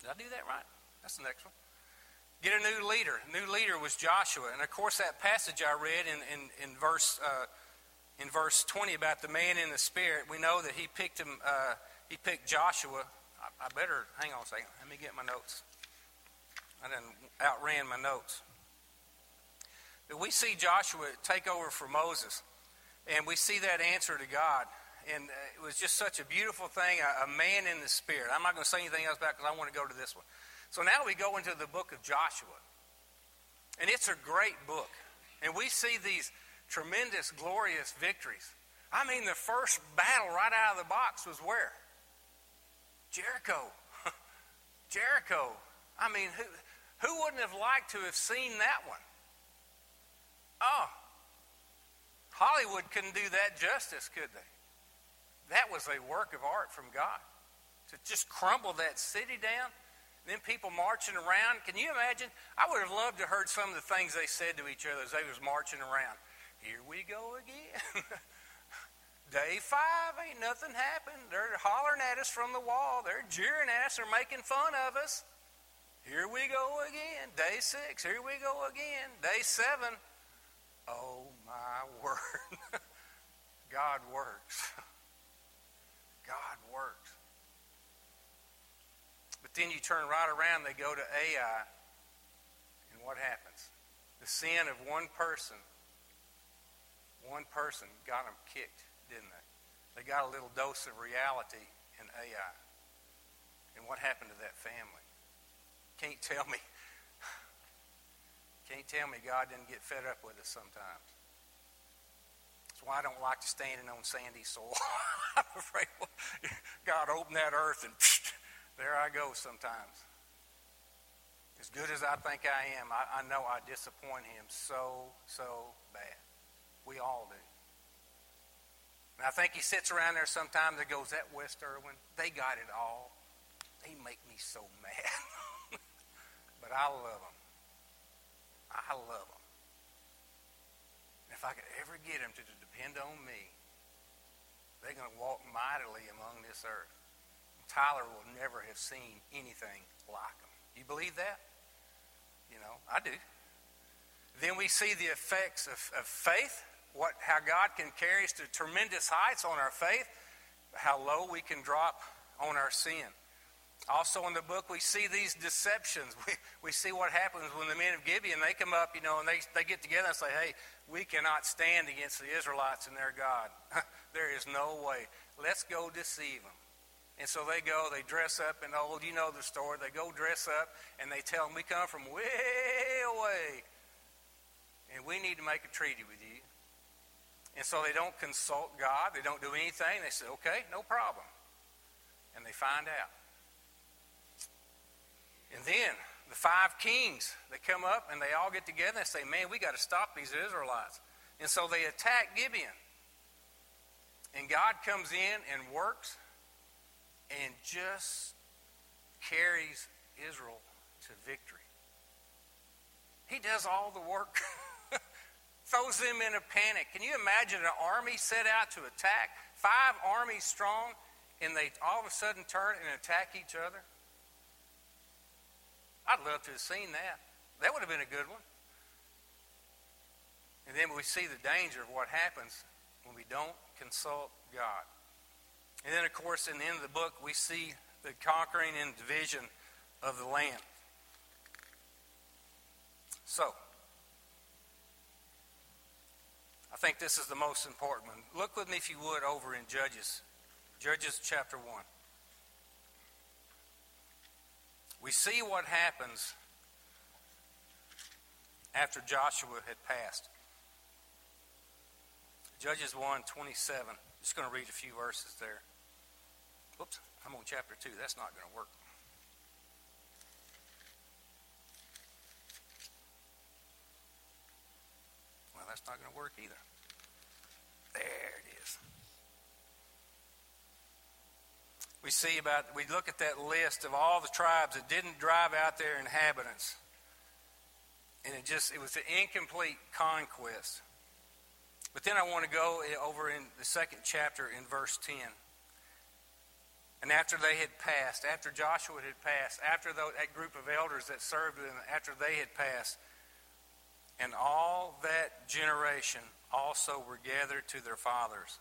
[0.00, 0.68] Did I do that right?
[1.02, 1.54] That's the next one.
[2.42, 3.18] Get a new leader.
[3.32, 4.52] New leader was Joshua.
[4.52, 7.46] And of course, that passage I read in, in, in verse uh,
[8.20, 11.38] in verse 20 about the man in the spirit, we know that he picked him,
[11.44, 11.74] uh,
[12.08, 13.04] he picked Joshua.
[13.40, 15.62] I, I, better, hang on a second, let me get my notes.
[16.84, 17.04] I done
[17.40, 18.42] outran my notes.
[20.08, 22.42] But we see Joshua take over for Moses,
[23.06, 24.66] and we see that answer to God.
[25.12, 28.32] And uh, it was just such a beautiful thing, a, a man in the spirit.
[28.32, 30.14] I'm not going to say anything else about because I want to go to this
[30.16, 30.24] one.
[30.70, 32.56] So now we go into the book of Joshua.
[33.80, 34.90] And it's a great book.
[35.42, 36.32] And we see these
[36.68, 38.50] tremendous, glorious victories.
[38.92, 41.72] I mean, the first battle right out of the box was where?
[43.10, 43.70] Jericho.
[44.90, 45.52] Jericho.
[45.98, 46.44] I mean, who,
[47.06, 49.02] who wouldn't have liked to have seen that one?
[50.62, 50.88] Oh,
[52.34, 54.48] Hollywood couldn't do that justice, could they?
[55.50, 57.22] That was a work of art from God.
[57.92, 59.70] To just crumble that city down,
[60.26, 61.62] then people marching around.
[61.68, 62.32] Can you imagine?
[62.56, 65.04] I would have loved to heard some of the things they said to each other
[65.04, 66.16] as they was marching around.
[66.64, 67.76] Here we go again.
[69.30, 71.28] Day five, ain't nothing happened.
[71.28, 73.04] They're hollering at us from the wall.
[73.04, 74.00] They're jeering at us.
[74.00, 75.24] They're making fun of us.
[76.08, 77.28] Here we go again.
[77.36, 79.12] Day six, here we go again.
[79.20, 79.96] Day seven,
[80.88, 82.80] oh my word.
[83.72, 84.72] God works.
[86.26, 87.12] God works.
[89.42, 91.60] But then you turn right around, they go to Ai,
[92.92, 93.68] and what happens?
[94.20, 95.56] The sin of one person,
[97.28, 99.46] one person got them kicked, didn't they?
[99.96, 101.62] They got a little dose of reality
[102.00, 102.54] in Ai.
[103.76, 105.04] And what happened to that family?
[105.98, 106.58] Can't tell me.
[108.70, 111.06] Can't tell me God didn't get fed up with us sometimes.
[112.70, 114.74] That's why I don't like to standing on sandy soil.
[115.36, 115.86] I'm afraid
[116.86, 117.94] God opened that earth and
[118.78, 119.94] there I go sometimes.
[121.60, 125.72] As good as I think I am, I, I know I disappoint him so, so
[125.92, 126.23] bad.
[126.86, 127.40] We all do.
[129.18, 132.58] And I think he sits around there sometimes and goes, That West Erwin, they got
[132.58, 133.12] it all.
[133.82, 135.78] They make me so mad.
[136.60, 137.36] but I love them.
[138.72, 139.44] I love them.
[141.30, 143.52] If I could ever get them to depend on me,
[144.82, 146.92] they're going to walk mightily among this earth.
[147.68, 150.52] Tyler will never have seen anything like them.
[150.76, 151.40] You believe that?
[152.52, 153.14] You know, I do.
[154.40, 156.62] Then we see the effects of, of faith,
[156.94, 160.06] what, how God can carry us to tremendous heights on our faith,
[160.72, 162.00] how low we can drop
[162.40, 163.10] on our sin.
[163.88, 166.16] Also in the book, we see these deceptions.
[166.26, 166.32] We,
[166.62, 169.28] we see what happens when the men of Gibeon, they come up, you know, and
[169.28, 170.54] they, they get together and say, hey,
[170.88, 173.52] we cannot stand against the Israelites and their God.
[174.14, 175.04] there is no way.
[175.36, 176.56] Let's go deceive them.
[177.18, 179.78] And so they go, they dress up, and oh, you know the story.
[179.78, 182.26] They go dress up, and they tell them, we come from way
[183.06, 183.62] away,
[184.96, 186.33] and we need to make a treaty with you.
[187.56, 189.14] And so they don't consult God.
[189.14, 190.02] They don't do anything.
[190.02, 191.24] They say, okay, no problem.
[192.36, 193.12] And they find out.
[195.54, 195.94] And then
[196.28, 199.58] the five kings, they come up and they all get together and say, Man, we
[199.58, 201.00] got to stop these Israelites.
[201.38, 202.74] And so they attack Gibeon.
[204.34, 206.16] And God comes in and works
[207.30, 208.34] and just
[209.22, 209.86] carries
[210.28, 210.58] Israel
[211.06, 211.60] to victory.
[213.26, 214.36] He does all the work,
[215.74, 216.86] throws them in a panic.
[216.94, 220.94] Can you imagine an army set out to attack, five armies strong,
[221.42, 223.82] and they all of a sudden turn and attack each other?
[226.06, 227.18] I'd love to have seen that.
[227.60, 228.44] That would have been a good one.
[230.68, 232.62] And then we see the danger of what happens
[233.04, 234.86] when we don't consult God.
[235.84, 238.94] And then, of course, in the end of the book, we see the conquering and
[238.96, 239.42] division
[240.02, 240.62] of the land.
[243.26, 243.52] So,
[246.74, 248.18] I think this is the most important one.
[248.36, 250.22] Look with me, if you would, over in Judges,
[250.80, 251.64] Judges chapter 1
[255.04, 256.32] we see what happens
[258.74, 260.30] after Joshua had passed.
[262.58, 263.84] Judges 1 27.
[264.22, 265.60] Just going to read a few verses there.
[266.80, 267.90] Whoops, I'm on chapter 2.
[268.00, 268.72] That's not going to work.
[275.74, 276.54] That's not going to work either.
[277.98, 278.78] There it is.
[282.04, 285.50] we see about, we look at that list of all the tribes that didn't drive
[285.50, 286.76] out their inhabitants.
[288.24, 290.82] And it just, it was an incomplete conquest.
[291.92, 295.16] But then I want to go over in the second chapter in verse 10.
[297.02, 301.20] And after they had passed, after Joshua had passed, after that group of elders that
[301.20, 302.96] served them, after they had passed,
[304.18, 306.20] and all that generation
[306.52, 308.58] also were gathered to their fathers.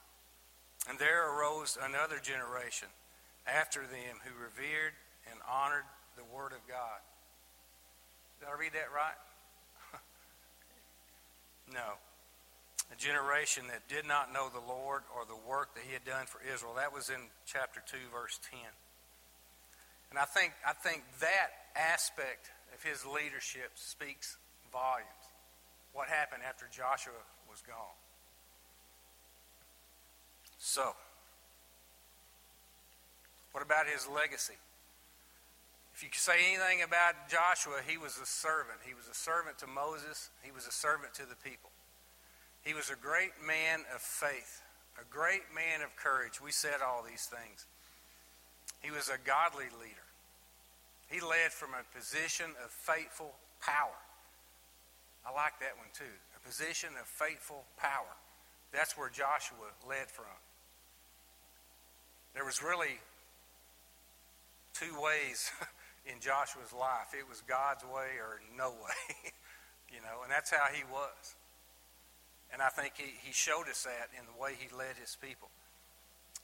[0.90, 2.90] And there arose another generation
[3.48, 4.94] after them who revered
[5.32, 5.86] and honored
[6.18, 7.00] the Word of God.
[8.40, 9.20] Did I read that right?
[11.74, 11.96] no.
[12.92, 16.26] A generation that did not know the Lord or the work that he had done
[16.26, 16.74] for Israel.
[16.76, 18.60] That was in chapter 2, verse 10.
[20.12, 24.38] And I think, I think that aspect of his leadership speaks
[24.72, 25.23] volumes.
[25.94, 27.98] What happened after Joshua was gone.
[30.58, 30.96] So,
[33.52, 34.58] what about his legacy?
[35.94, 38.80] If you say anything about Joshua, he was a servant.
[38.84, 41.70] He was a servant to Moses, he was a servant to the people.
[42.64, 44.64] He was a great man of faith,
[45.00, 46.42] a great man of courage.
[46.42, 47.68] We said all these things.
[48.82, 50.08] He was a godly leader.
[51.10, 54.00] He led from a position of faithful power.
[55.26, 56.16] I like that one too.
[56.36, 58.12] A position of faithful power.
[58.72, 60.36] That's where Joshua led from.
[62.34, 63.00] There was really
[64.74, 65.52] two ways
[66.06, 67.14] in Joshua's life.
[67.14, 69.32] It was God's way or no way,
[69.94, 71.36] you know, and that's how he was.
[72.52, 75.50] And I think he, he showed us that in the way he led his people.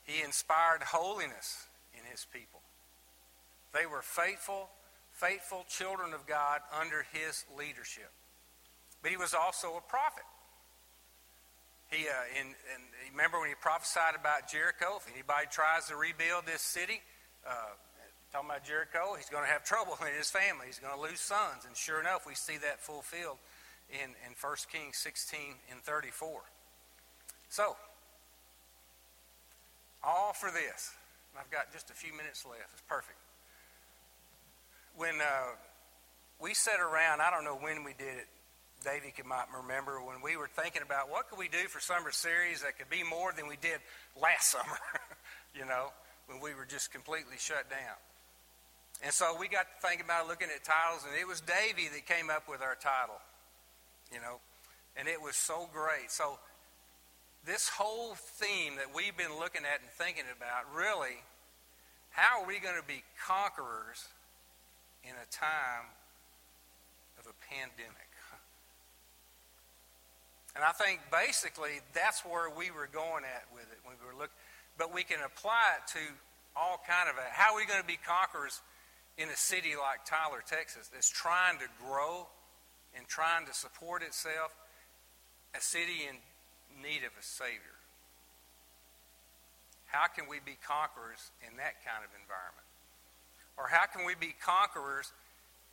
[0.04, 2.60] He inspired holiness in his people.
[3.72, 4.70] They were faithful,
[5.12, 8.10] faithful children of God under his leadership.
[9.02, 10.24] But he was also a prophet.
[11.90, 12.80] He, uh, in, in,
[13.10, 15.00] remember when he prophesied about Jericho?
[15.02, 17.02] If anybody tries to rebuild this city,
[17.42, 17.74] uh,
[18.30, 20.66] talking about Jericho, he's going to have trouble in his family.
[20.66, 21.66] He's going to lose sons.
[21.66, 23.38] And sure enough, we see that fulfilled
[23.90, 25.40] in, in 1 Kings 16
[25.70, 26.42] and 34.
[27.48, 27.74] So,
[30.04, 30.94] all for this.
[31.38, 32.70] I've got just a few minutes left.
[32.72, 33.18] It's perfect.
[34.96, 35.58] When uh,
[36.40, 38.28] we sat around, I don't know when we did it,
[38.84, 42.10] Davey could might remember when we were thinking about what could we do for summer
[42.10, 43.76] series that could be more than we did
[44.20, 44.80] last summer,
[45.54, 45.92] you know,
[46.26, 47.98] when we were just completely shut down.
[49.02, 52.04] And so we got to thinking about looking at titles, and it was Davey that
[52.04, 53.20] came up with our title,
[54.12, 54.40] you know,
[54.96, 56.10] and it was so great.
[56.10, 56.38] So
[57.46, 61.20] this whole theme that we've been looking at and thinking about, really,
[62.10, 64.08] how are we going to be conquerors
[65.04, 65.88] in a time
[67.18, 68.09] of a pandemic?
[70.60, 74.12] And I think basically that's where we were going at with it when we were
[74.12, 74.36] looking.
[74.76, 76.04] But we can apply it to
[76.52, 78.60] all kind of a, how are we going to be conquerors
[79.16, 82.28] in a city like Tyler, Texas, that's trying to grow
[82.92, 84.52] and trying to support itself,
[85.56, 86.20] a city in
[86.84, 87.80] need of a Savior.
[89.88, 92.68] How can we be conquerors in that kind of environment?
[93.56, 95.08] Or how can we be conquerors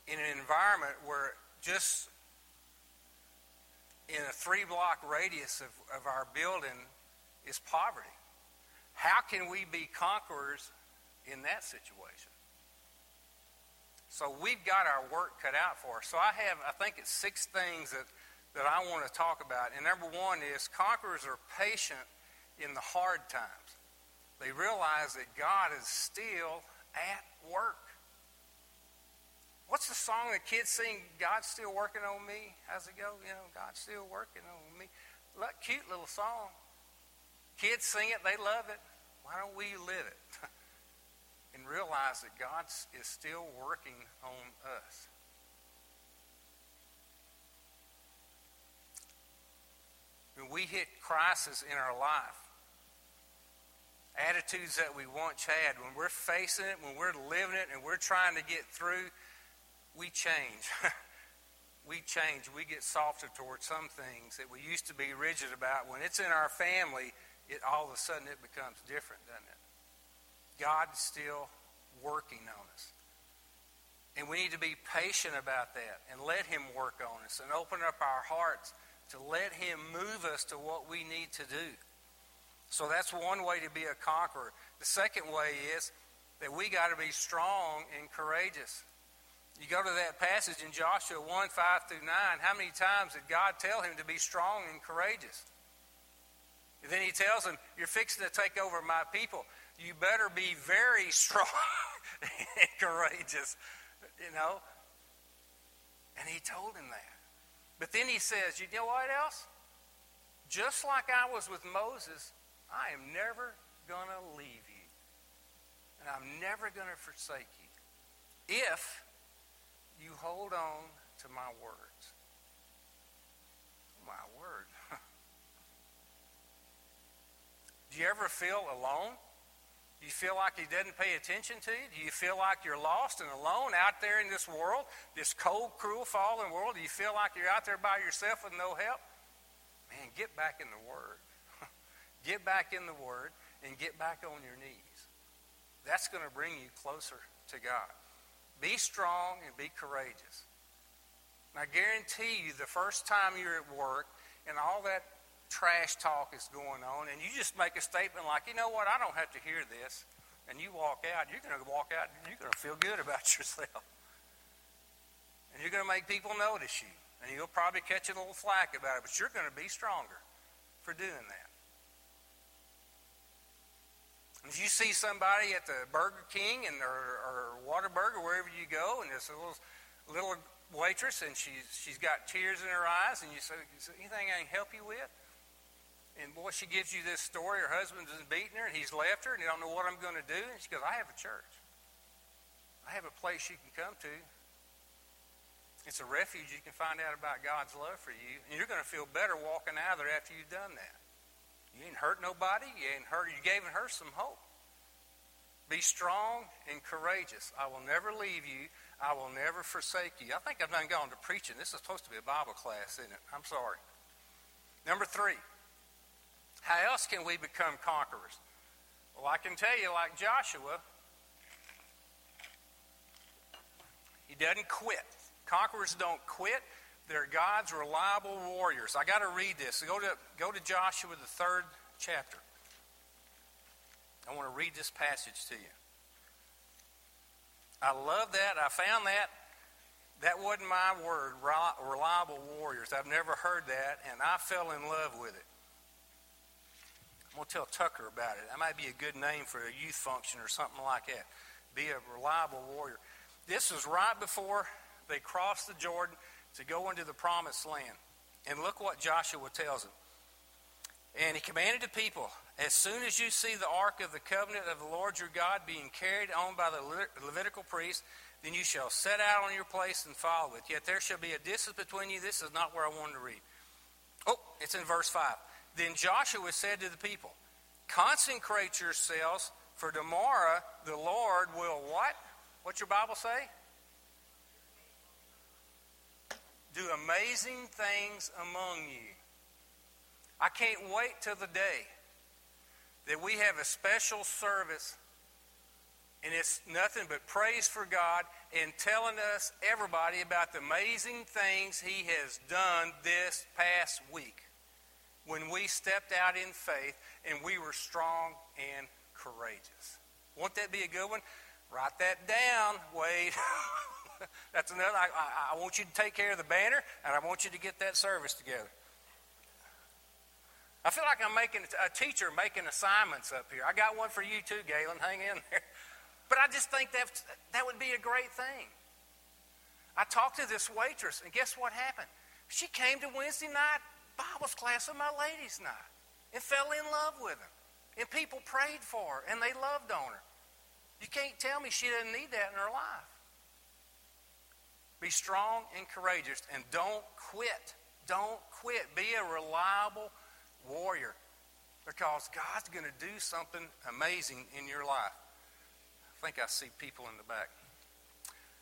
[0.07, 2.07] in an environment where just
[4.09, 6.87] in a three block radius of, of our building
[7.45, 8.07] is poverty.
[8.93, 10.71] How can we be conquerors
[11.31, 12.31] in that situation?
[14.09, 16.07] So we've got our work cut out for us.
[16.07, 18.07] So I have, I think it's six things that,
[18.55, 19.75] that I want to talk about.
[19.75, 22.07] And number one is conquerors are patient
[22.57, 23.77] in the hard times.
[24.39, 26.63] They realize that God is still
[26.95, 27.86] at work.
[30.07, 31.03] The song that kids sing?
[31.19, 32.55] God's still working on me.
[32.63, 33.19] How's it go?
[33.27, 34.87] You know, God's still working on me.
[35.35, 36.47] Look, cute little song.
[37.59, 38.79] Kids sing it, they love it.
[39.27, 40.31] Why don't we live it?
[41.59, 44.47] and realize that God is still working on
[44.79, 45.11] us.
[50.39, 52.39] When we hit crisis in our life,
[54.15, 57.99] attitudes that we once had, when we're facing it, when we're living it, and we're
[57.99, 59.11] trying to get through,
[59.97, 60.69] we change.
[61.89, 62.47] we change.
[62.55, 65.89] We get softer towards some things that we used to be rigid about.
[65.89, 67.11] When it's in our family,
[67.49, 69.61] it all of a sudden it becomes different, doesn't it?
[70.61, 71.49] God's still
[72.03, 72.93] working on us.
[74.17, 77.51] And we need to be patient about that and let Him work on us and
[77.53, 78.73] open up our hearts
[79.11, 81.69] to let Him move us to what we need to do.
[82.69, 84.51] So that's one way to be a conqueror.
[84.79, 85.91] The second way is
[86.41, 88.83] that we got to be strong and courageous.
[89.59, 92.09] You go to that passage in Joshua 1 5 through 9.
[92.39, 95.45] How many times did God tell him to be strong and courageous?
[96.83, 99.45] And then he tells him, You're fixing to take over my people.
[99.79, 101.45] You better be very strong
[102.21, 103.57] and courageous,
[104.21, 104.61] you know?
[106.19, 107.13] And he told him that.
[107.79, 109.47] But then he says, You know what else?
[110.49, 112.31] Just like I was with Moses,
[112.69, 113.57] I am never
[113.89, 114.85] going to leave you.
[115.99, 117.67] And I'm never going to forsake you.
[118.71, 119.03] If
[120.01, 120.83] you hold on
[121.23, 122.13] to my words.
[124.05, 124.69] My word.
[127.91, 129.17] Do you ever feel alone?
[129.99, 131.87] Do you feel like He doesn't pay attention to you?
[131.89, 134.85] Do you feel like you're lost and alone out there in this world,
[135.15, 136.75] this cold, cruel, fallen world?
[136.75, 139.01] Do you feel like you're out there by yourself with no help?
[139.89, 141.17] Man, get back in the Word.
[142.27, 143.33] get back in the Word
[143.65, 144.99] and get back on your knees.
[145.85, 147.17] That's going to bring you closer
[147.49, 147.96] to God.
[148.61, 150.47] Be strong and be courageous.
[151.53, 154.07] And I guarantee you, the first time you're at work
[154.49, 155.05] and all that
[155.49, 158.87] trash talk is going on, and you just make a statement like, you know what,
[158.89, 160.05] I don't have to hear this,
[160.49, 162.99] and you walk out, you're going to walk out and you're going to feel good
[162.99, 163.83] about yourself.
[165.53, 166.93] And you're going to make people notice you.
[167.23, 170.21] And you'll probably catch a little flack about it, but you're going to be stronger
[170.85, 171.46] for doing that.
[174.45, 179.01] If you see somebody at the Burger King and or, or Whataburger, wherever you go,
[179.01, 179.57] and there's a little
[180.07, 180.35] little
[180.71, 183.55] waitress and she's she's got tears in her eyes, and you say,
[183.99, 185.09] anything I can help you with?
[186.17, 187.61] And boy, she gives you this story.
[187.61, 190.01] Her husband's been beating her, and he's left her, and he don't know what I'm
[190.01, 190.41] going to do.
[190.49, 191.61] And she goes, I have a church.
[192.89, 194.13] I have a place you can come to.
[195.85, 198.81] It's a refuge you can find out about God's love for you, and you're going
[198.81, 200.96] to feel better walking out of there after you've done that.
[201.77, 202.65] You ain't hurt nobody.
[202.73, 203.29] You ain't hurt.
[203.29, 204.41] You gave her some hope.
[205.69, 207.53] Be strong and courageous.
[207.59, 208.71] I will never leave you.
[208.97, 210.33] I will never forsake you.
[210.33, 211.55] I think I've done gone to preaching.
[211.59, 213.21] This is supposed to be a Bible class, isn't it?
[213.29, 213.77] I'm sorry.
[214.87, 215.37] Number three.
[216.61, 218.39] How else can we become conquerors?
[219.15, 220.79] Well, I can tell you, like Joshua,
[224.27, 225.05] he doesn't quit.
[225.45, 226.63] Conquerors don't quit.
[227.07, 228.95] They're God's reliable warriors.
[228.99, 229.81] I got to read this.
[229.87, 231.63] Go to, go to Joshua, the third
[231.99, 232.37] chapter.
[234.29, 235.71] I want to read this passage to you.
[237.81, 238.55] I love that.
[238.59, 239.29] I found that.
[240.21, 241.33] That wasn't my word,
[241.87, 242.89] reliable warriors.
[242.91, 245.45] I've never heard that, and I fell in love with it.
[247.31, 248.49] I'm going to tell Tucker about it.
[248.49, 251.29] That might be a good name for a youth function or something like that.
[251.75, 252.97] Be a reliable warrior.
[253.47, 254.65] This was right before
[255.07, 256.15] they crossed the Jordan
[256.57, 257.97] to go into the promised land.
[258.49, 259.91] And look what Joshua tells them.
[261.25, 262.29] And he commanded the people,
[262.63, 265.61] as soon as you see the ark of the covenant of the Lord your God
[265.65, 268.03] being carried on by the Levitical priest,
[268.43, 270.63] then you shall set out on your place and follow it.
[270.69, 272.21] Yet there shall be a distance between you.
[272.21, 273.41] This is not where I wanted to read.
[274.27, 275.23] Oh, it's in verse 5.
[275.75, 277.31] Then Joshua said to the people,
[277.87, 282.13] Consecrate yourselves, for tomorrow the Lord will what?
[282.63, 283.49] What's your Bible say?
[286.77, 289.09] Do amazing things among you.
[290.39, 291.89] I can't wait till the day
[293.07, 294.95] that we have a special service
[296.23, 298.25] and it's nothing but praise for God
[298.61, 304.43] and telling us, everybody, about the amazing things He has done this past week
[305.25, 306.93] when we stepped out in faith
[307.25, 308.33] and we were strong
[308.77, 309.97] and courageous.
[310.37, 311.21] Won't that be a good one?
[311.73, 313.33] Write that down, Wade.
[314.53, 314.95] That's another.
[314.95, 317.59] I, I, want you to take care of the banner, and I want you to
[317.59, 318.69] get that service together.
[320.85, 323.63] I feel like I'm making a teacher making assignments up here.
[323.67, 324.97] I got one for you too, Galen.
[324.99, 325.65] Hang in there.
[326.29, 327.11] But I just think that
[327.53, 328.67] that would be a great thing.
[329.97, 332.07] I talked to this waitress, and guess what happened?
[332.47, 333.83] She came to Wednesday night
[334.17, 335.91] Bible class on my ladies' night
[336.33, 337.53] and fell in love with him.
[337.97, 340.23] And people prayed for her and they loved on her.
[341.01, 343.09] You can't tell me she doesn't need that in her life.
[344.99, 347.75] Be strong and courageous and don't quit.
[348.07, 348.87] Don't quit.
[348.95, 350.09] Be a reliable
[350.67, 351.13] warrior
[351.85, 355.15] because God's going to do something amazing in your life.
[356.21, 357.49] I think I see people in the back.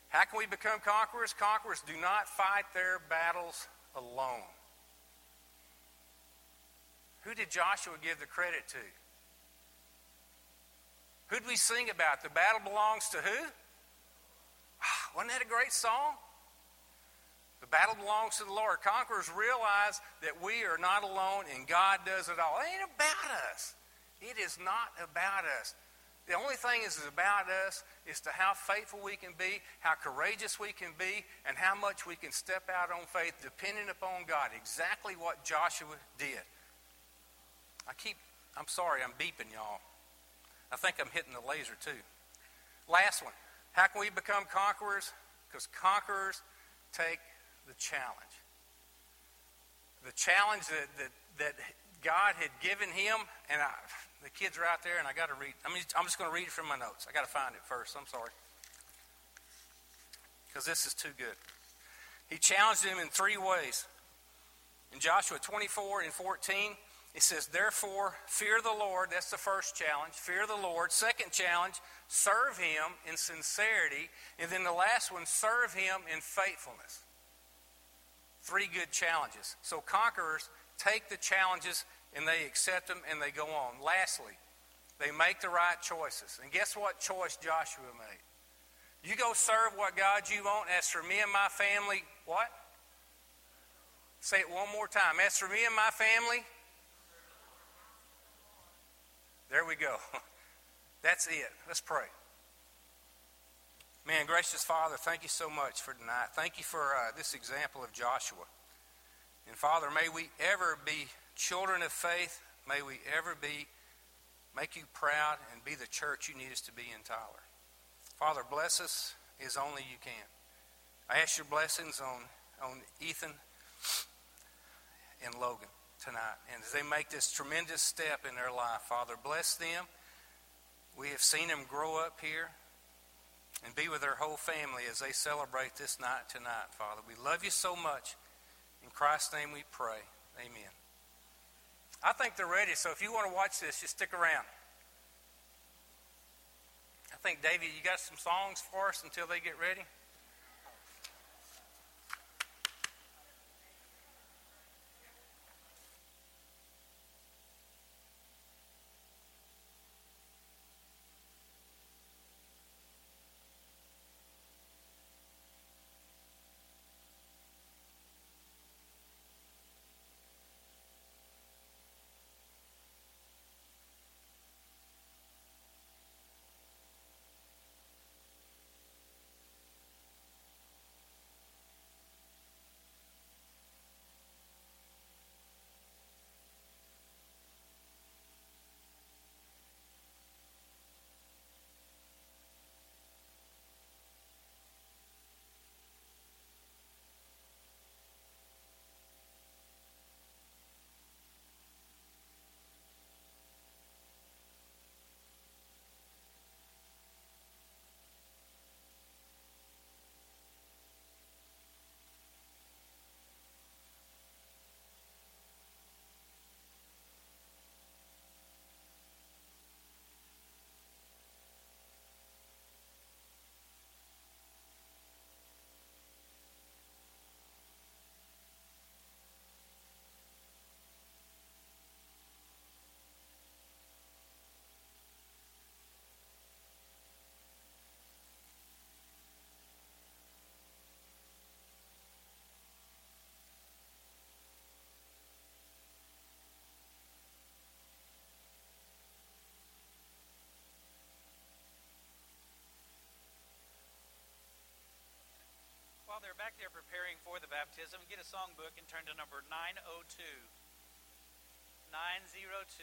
[0.08, 1.32] How can we become conquerors?
[1.32, 3.66] Conquerors do not fight their battles
[3.96, 4.46] alone.
[7.22, 8.84] Who did Joshua give the credit to?
[11.28, 12.22] Who did we sing about?
[12.22, 13.46] The battle belongs to who?
[14.80, 16.14] Ah, wasn't that a great song?
[17.60, 18.78] The battle belongs to the Lord.
[18.84, 22.60] Conquerors realize that we are not alone and God does it all.
[22.60, 23.74] It ain't about us.
[24.20, 25.74] It is not about us.
[26.26, 30.58] The only thing is about us is to how faithful we can be, how courageous
[30.58, 34.50] we can be, and how much we can step out on faith depending upon God.
[34.56, 36.42] Exactly what Joshua did.
[37.86, 38.16] I keep,
[38.58, 39.78] I'm sorry, I'm beeping y'all.
[40.72, 42.02] I think I'm hitting the laser too.
[42.90, 43.34] Last one.
[43.72, 45.12] How can we become conquerors?
[45.48, 46.42] Because conquerors
[46.92, 47.20] take
[47.66, 48.34] the challenge.
[50.04, 51.54] The challenge that, that, that
[52.02, 53.18] God had given him,
[53.50, 53.74] and I,
[54.22, 55.54] the kids are out there, and I got to read.
[55.66, 57.06] I mean, I'm just going to read it from my notes.
[57.08, 57.96] I got to find it first.
[57.98, 58.30] I'm sorry.
[60.48, 61.34] Because this is too good.
[62.30, 63.86] He challenged him in three ways.
[64.92, 66.72] In Joshua 24 and 14,
[67.14, 69.08] It says, Therefore, fear the Lord.
[69.10, 70.12] That's the first challenge.
[70.12, 70.92] Fear the Lord.
[70.92, 71.74] Second challenge,
[72.08, 74.10] serve Him in sincerity.
[74.38, 77.00] And then the last one, serve Him in faithfulness.
[78.46, 79.56] Three good challenges.
[79.62, 81.84] So, conquerors take the challenges
[82.14, 83.82] and they accept them and they go on.
[83.84, 84.38] Lastly,
[85.00, 86.38] they make the right choices.
[86.40, 88.22] And guess what choice Joshua made?
[89.02, 90.68] You go serve what God you want.
[90.78, 92.46] As for me and my family, what?
[94.20, 95.18] Say it one more time.
[95.24, 96.44] As for me and my family,
[99.50, 99.96] there we go.
[101.02, 101.50] That's it.
[101.66, 102.06] Let's pray.
[104.06, 106.28] Man, gracious Father, thank you so much for tonight.
[106.34, 108.46] Thank you for uh, this example of Joshua.
[109.48, 112.40] And Father, may we ever be children of faith.
[112.68, 113.66] May we ever be,
[114.54, 117.42] make you proud and be the church you need us to be in Tyler.
[118.16, 120.26] Father, bless us as only you can.
[121.10, 122.22] I ask your blessings on,
[122.62, 123.32] on Ethan
[125.24, 125.66] and Logan
[125.98, 126.38] tonight.
[126.54, 129.86] And as they make this tremendous step in their life, Father, bless them.
[130.96, 132.50] We have seen them grow up here
[133.64, 137.00] and be with their whole family as they celebrate this night tonight, Father.
[137.06, 138.16] We love you so much.
[138.82, 140.04] In Christ's name we pray.
[140.38, 140.72] Amen.
[142.02, 144.44] I think they're ready, so if you want to watch this, just stick around.
[147.12, 149.82] I think, David, you got some songs for us until they get ready?
[256.26, 260.26] They're back there preparing for the baptism, get a songbook and turn to number 902.
[261.94, 262.82] 902.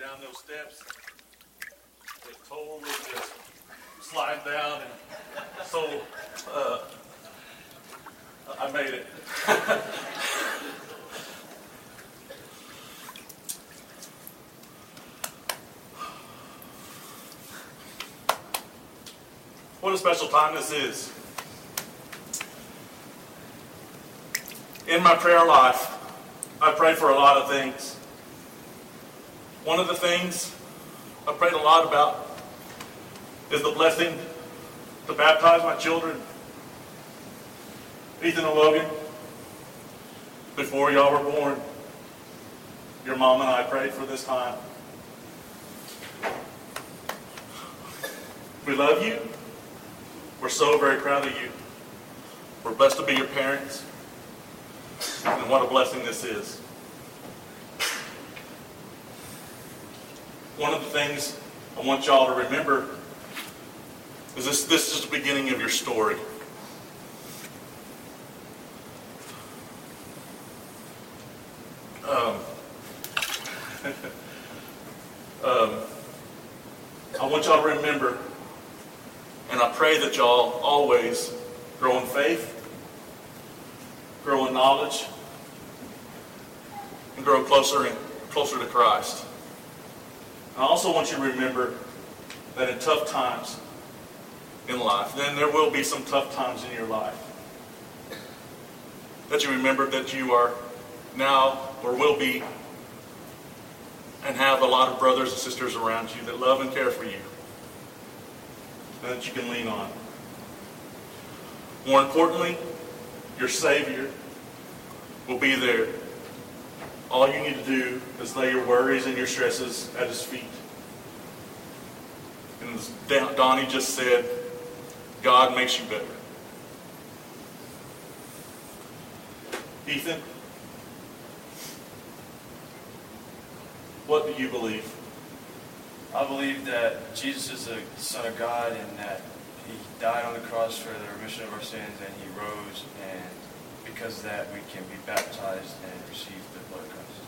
[0.00, 0.82] Down those steps,
[2.28, 3.32] it totally just
[4.00, 6.00] slide down, and so
[6.52, 6.78] uh,
[8.58, 9.06] I made it.
[19.80, 21.12] what a special time this is.
[24.88, 25.99] In my prayer life,
[26.62, 27.94] I pray for a lot of things.
[29.64, 30.54] One of the things
[31.26, 32.38] I prayed a lot about
[33.50, 34.18] is the blessing
[35.06, 36.20] to baptize my children,
[38.22, 38.86] Ethan and Logan.
[40.54, 41.58] Before y'all were born,
[43.06, 44.58] your mom and I prayed for this time.
[48.66, 49.18] We love you.
[50.42, 51.48] We're so very proud of you.
[52.62, 53.82] We're blessed to be your parents.
[55.24, 56.58] And what a blessing this is.
[60.56, 61.38] One of the things
[61.78, 62.86] I want y'all to remember
[64.36, 66.16] is this, this is the beginning of your story.
[72.08, 72.36] Um,
[75.44, 75.74] um,
[77.20, 78.18] I want y'all to remember,
[79.50, 81.32] and I pray that y'all always
[81.78, 82.59] grow in faith,
[84.50, 85.06] in knowledge,
[87.16, 87.96] and grow closer and
[88.30, 89.24] closer to Christ.
[90.56, 91.74] I also want you to remember
[92.56, 93.58] that in tough times
[94.68, 97.16] in life, then there will be some tough times in your life.
[99.30, 100.52] That you remember that you are
[101.16, 102.42] now or will be
[104.26, 107.04] and have a lot of brothers and sisters around you that love and care for
[107.04, 107.18] you
[109.02, 109.90] and that you can lean on.
[111.86, 112.58] More importantly,
[113.38, 114.10] your Savior
[115.30, 115.86] will be there
[117.10, 120.44] all you need to do is lay your worries and your stresses at his feet.
[122.62, 122.88] And as
[123.36, 124.24] Donnie just said,
[125.22, 126.04] God makes you better.
[129.88, 130.20] Ethan,
[134.06, 134.94] what do you believe?
[136.14, 139.22] I believe that Jesus is the Son of God and that
[139.66, 143.49] he died on the cross for the remission of our sins and he rose and
[144.00, 147.20] because of that we can be baptized and receive the blood of Christ.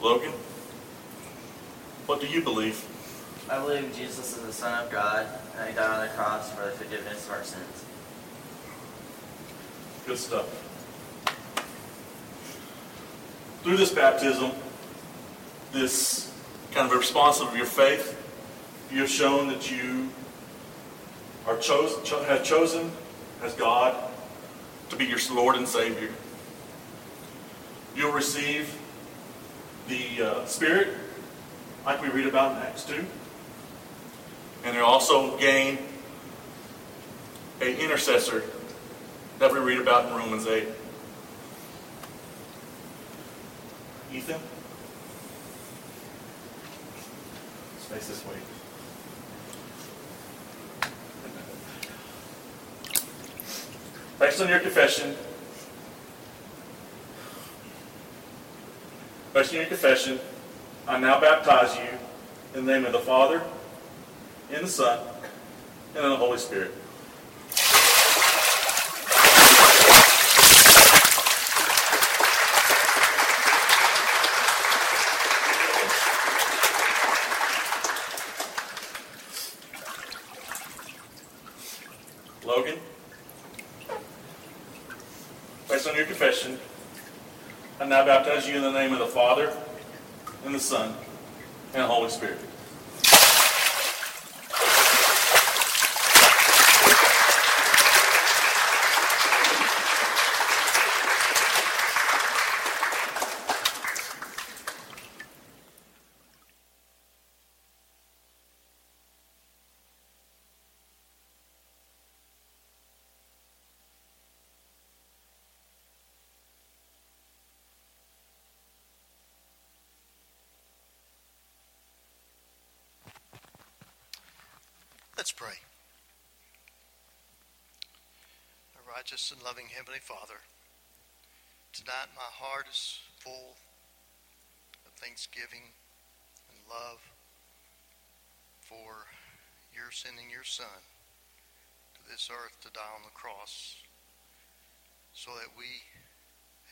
[0.00, 0.30] Logan,
[2.06, 2.86] what do you believe?
[3.50, 5.26] I believe Jesus is the Son of God
[5.58, 7.84] and he died on the cross for the forgiveness of our sins.
[10.06, 10.46] Good stuff.
[13.64, 14.52] Through this baptism,
[15.72, 16.32] this
[16.70, 18.16] kind of a response of your faith,
[18.92, 20.08] you have shown that you
[21.48, 22.92] are chosen, cho- have chosen
[23.42, 24.11] as God
[24.92, 26.10] to be your Lord and Savior.
[27.96, 28.78] You'll receive
[29.88, 30.88] the uh, Spirit,
[31.86, 33.02] like we read about in Acts 2.
[34.64, 35.78] And you'll also gain
[37.62, 38.44] a intercessor
[39.38, 40.68] that we read about in Romans 8.
[44.12, 44.40] Ethan?
[47.80, 48.34] Space this way.
[54.22, 55.16] Based on your confession,
[59.34, 60.20] based on your confession,
[60.86, 61.98] I now baptize you
[62.54, 63.42] in the name of the Father,
[64.52, 65.00] and the Son,
[65.96, 66.72] and in the Holy Spirit.
[82.46, 82.78] Logan,
[85.68, 86.58] based on your confession,
[87.92, 89.54] I now baptize you in the name of the Father,
[90.46, 90.94] and the Son,
[91.74, 92.38] and the Holy Spirit.
[125.22, 125.54] Let's pray.
[128.74, 130.40] Our righteous and loving Heavenly Father,
[131.76, 133.60] tonight my heart is full
[134.88, 135.68] of thanksgiving
[136.48, 136.96] and love
[138.64, 139.04] for
[139.76, 140.80] your sending your Son
[141.92, 143.76] to this earth to die on the cross
[145.12, 145.84] so that we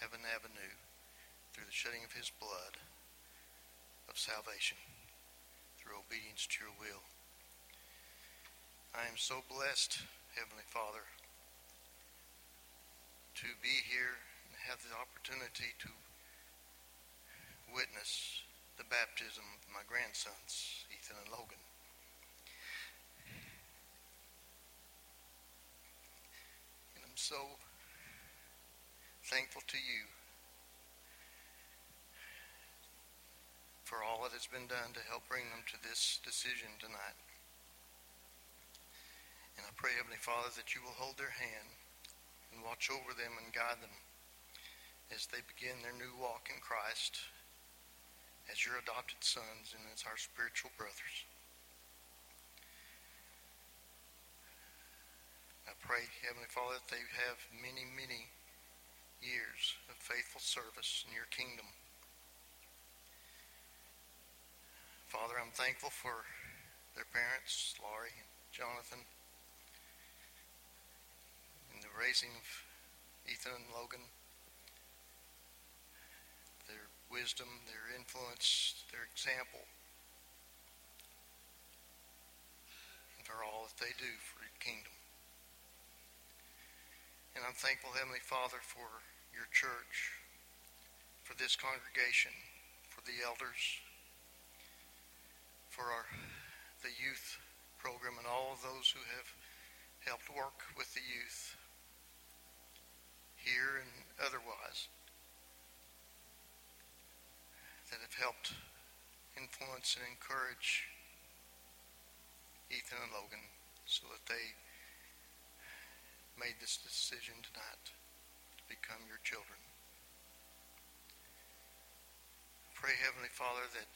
[0.00, 0.80] have an avenue
[1.52, 2.80] through the shedding of his blood
[4.08, 4.80] of salvation
[5.76, 7.04] through obedience to your will.
[8.96, 10.00] I am so blessed,
[10.32, 11.04] Heavenly Father,
[13.40, 15.88] to be here and have the opportunity to
[17.72, 18.44] witness
[18.76, 21.64] the baptism of my grandsons, Ethan and Logan.
[26.92, 27.56] And I'm so
[29.24, 30.04] thankful to you
[33.88, 37.16] for all that has been done to help bring them to this decision tonight.
[39.56, 41.79] And I pray, Heavenly Father, that you will hold their hand
[42.50, 43.94] and watch over them and guide them
[45.14, 47.18] as they begin their new walk in Christ
[48.50, 51.16] as your adopted sons and as our spiritual brothers.
[55.70, 58.26] I pray, Heavenly Father, that they have many, many
[59.22, 61.66] years of faithful service in your kingdom.
[65.06, 66.26] Father, I'm thankful for
[66.98, 69.02] their parents, Laurie and Jonathan,
[71.90, 72.46] the raising of
[73.26, 74.06] Ethan and Logan,
[76.70, 79.66] their wisdom, their influence, their example,
[83.18, 84.94] and for all that they do for your kingdom.
[87.34, 89.02] And I'm thankful, Heavenly Father, for
[89.34, 90.14] your church,
[91.26, 92.34] for this congregation,
[92.86, 93.82] for the elders,
[95.70, 96.06] for our
[96.82, 97.36] the youth
[97.76, 99.28] program and all of those who have
[100.00, 101.59] helped work with the youth
[103.44, 104.88] here and otherwise
[107.90, 108.54] that have helped
[109.34, 110.86] influence and encourage
[112.70, 113.42] Ethan and Logan
[113.88, 114.54] so that they
[116.38, 117.90] made this decision tonight
[118.56, 119.58] to become your children.
[122.78, 123.94] Pray, Heavenly Father, that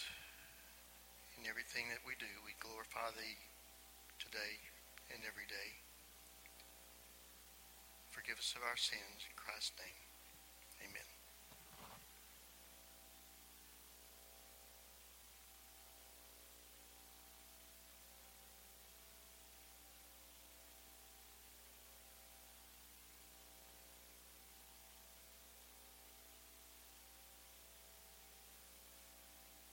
[1.38, 3.38] in everything that we do, we glorify Thee
[4.18, 4.60] today
[5.14, 5.83] and every day.
[8.14, 10.03] Forgive us of our sins in Christ's name.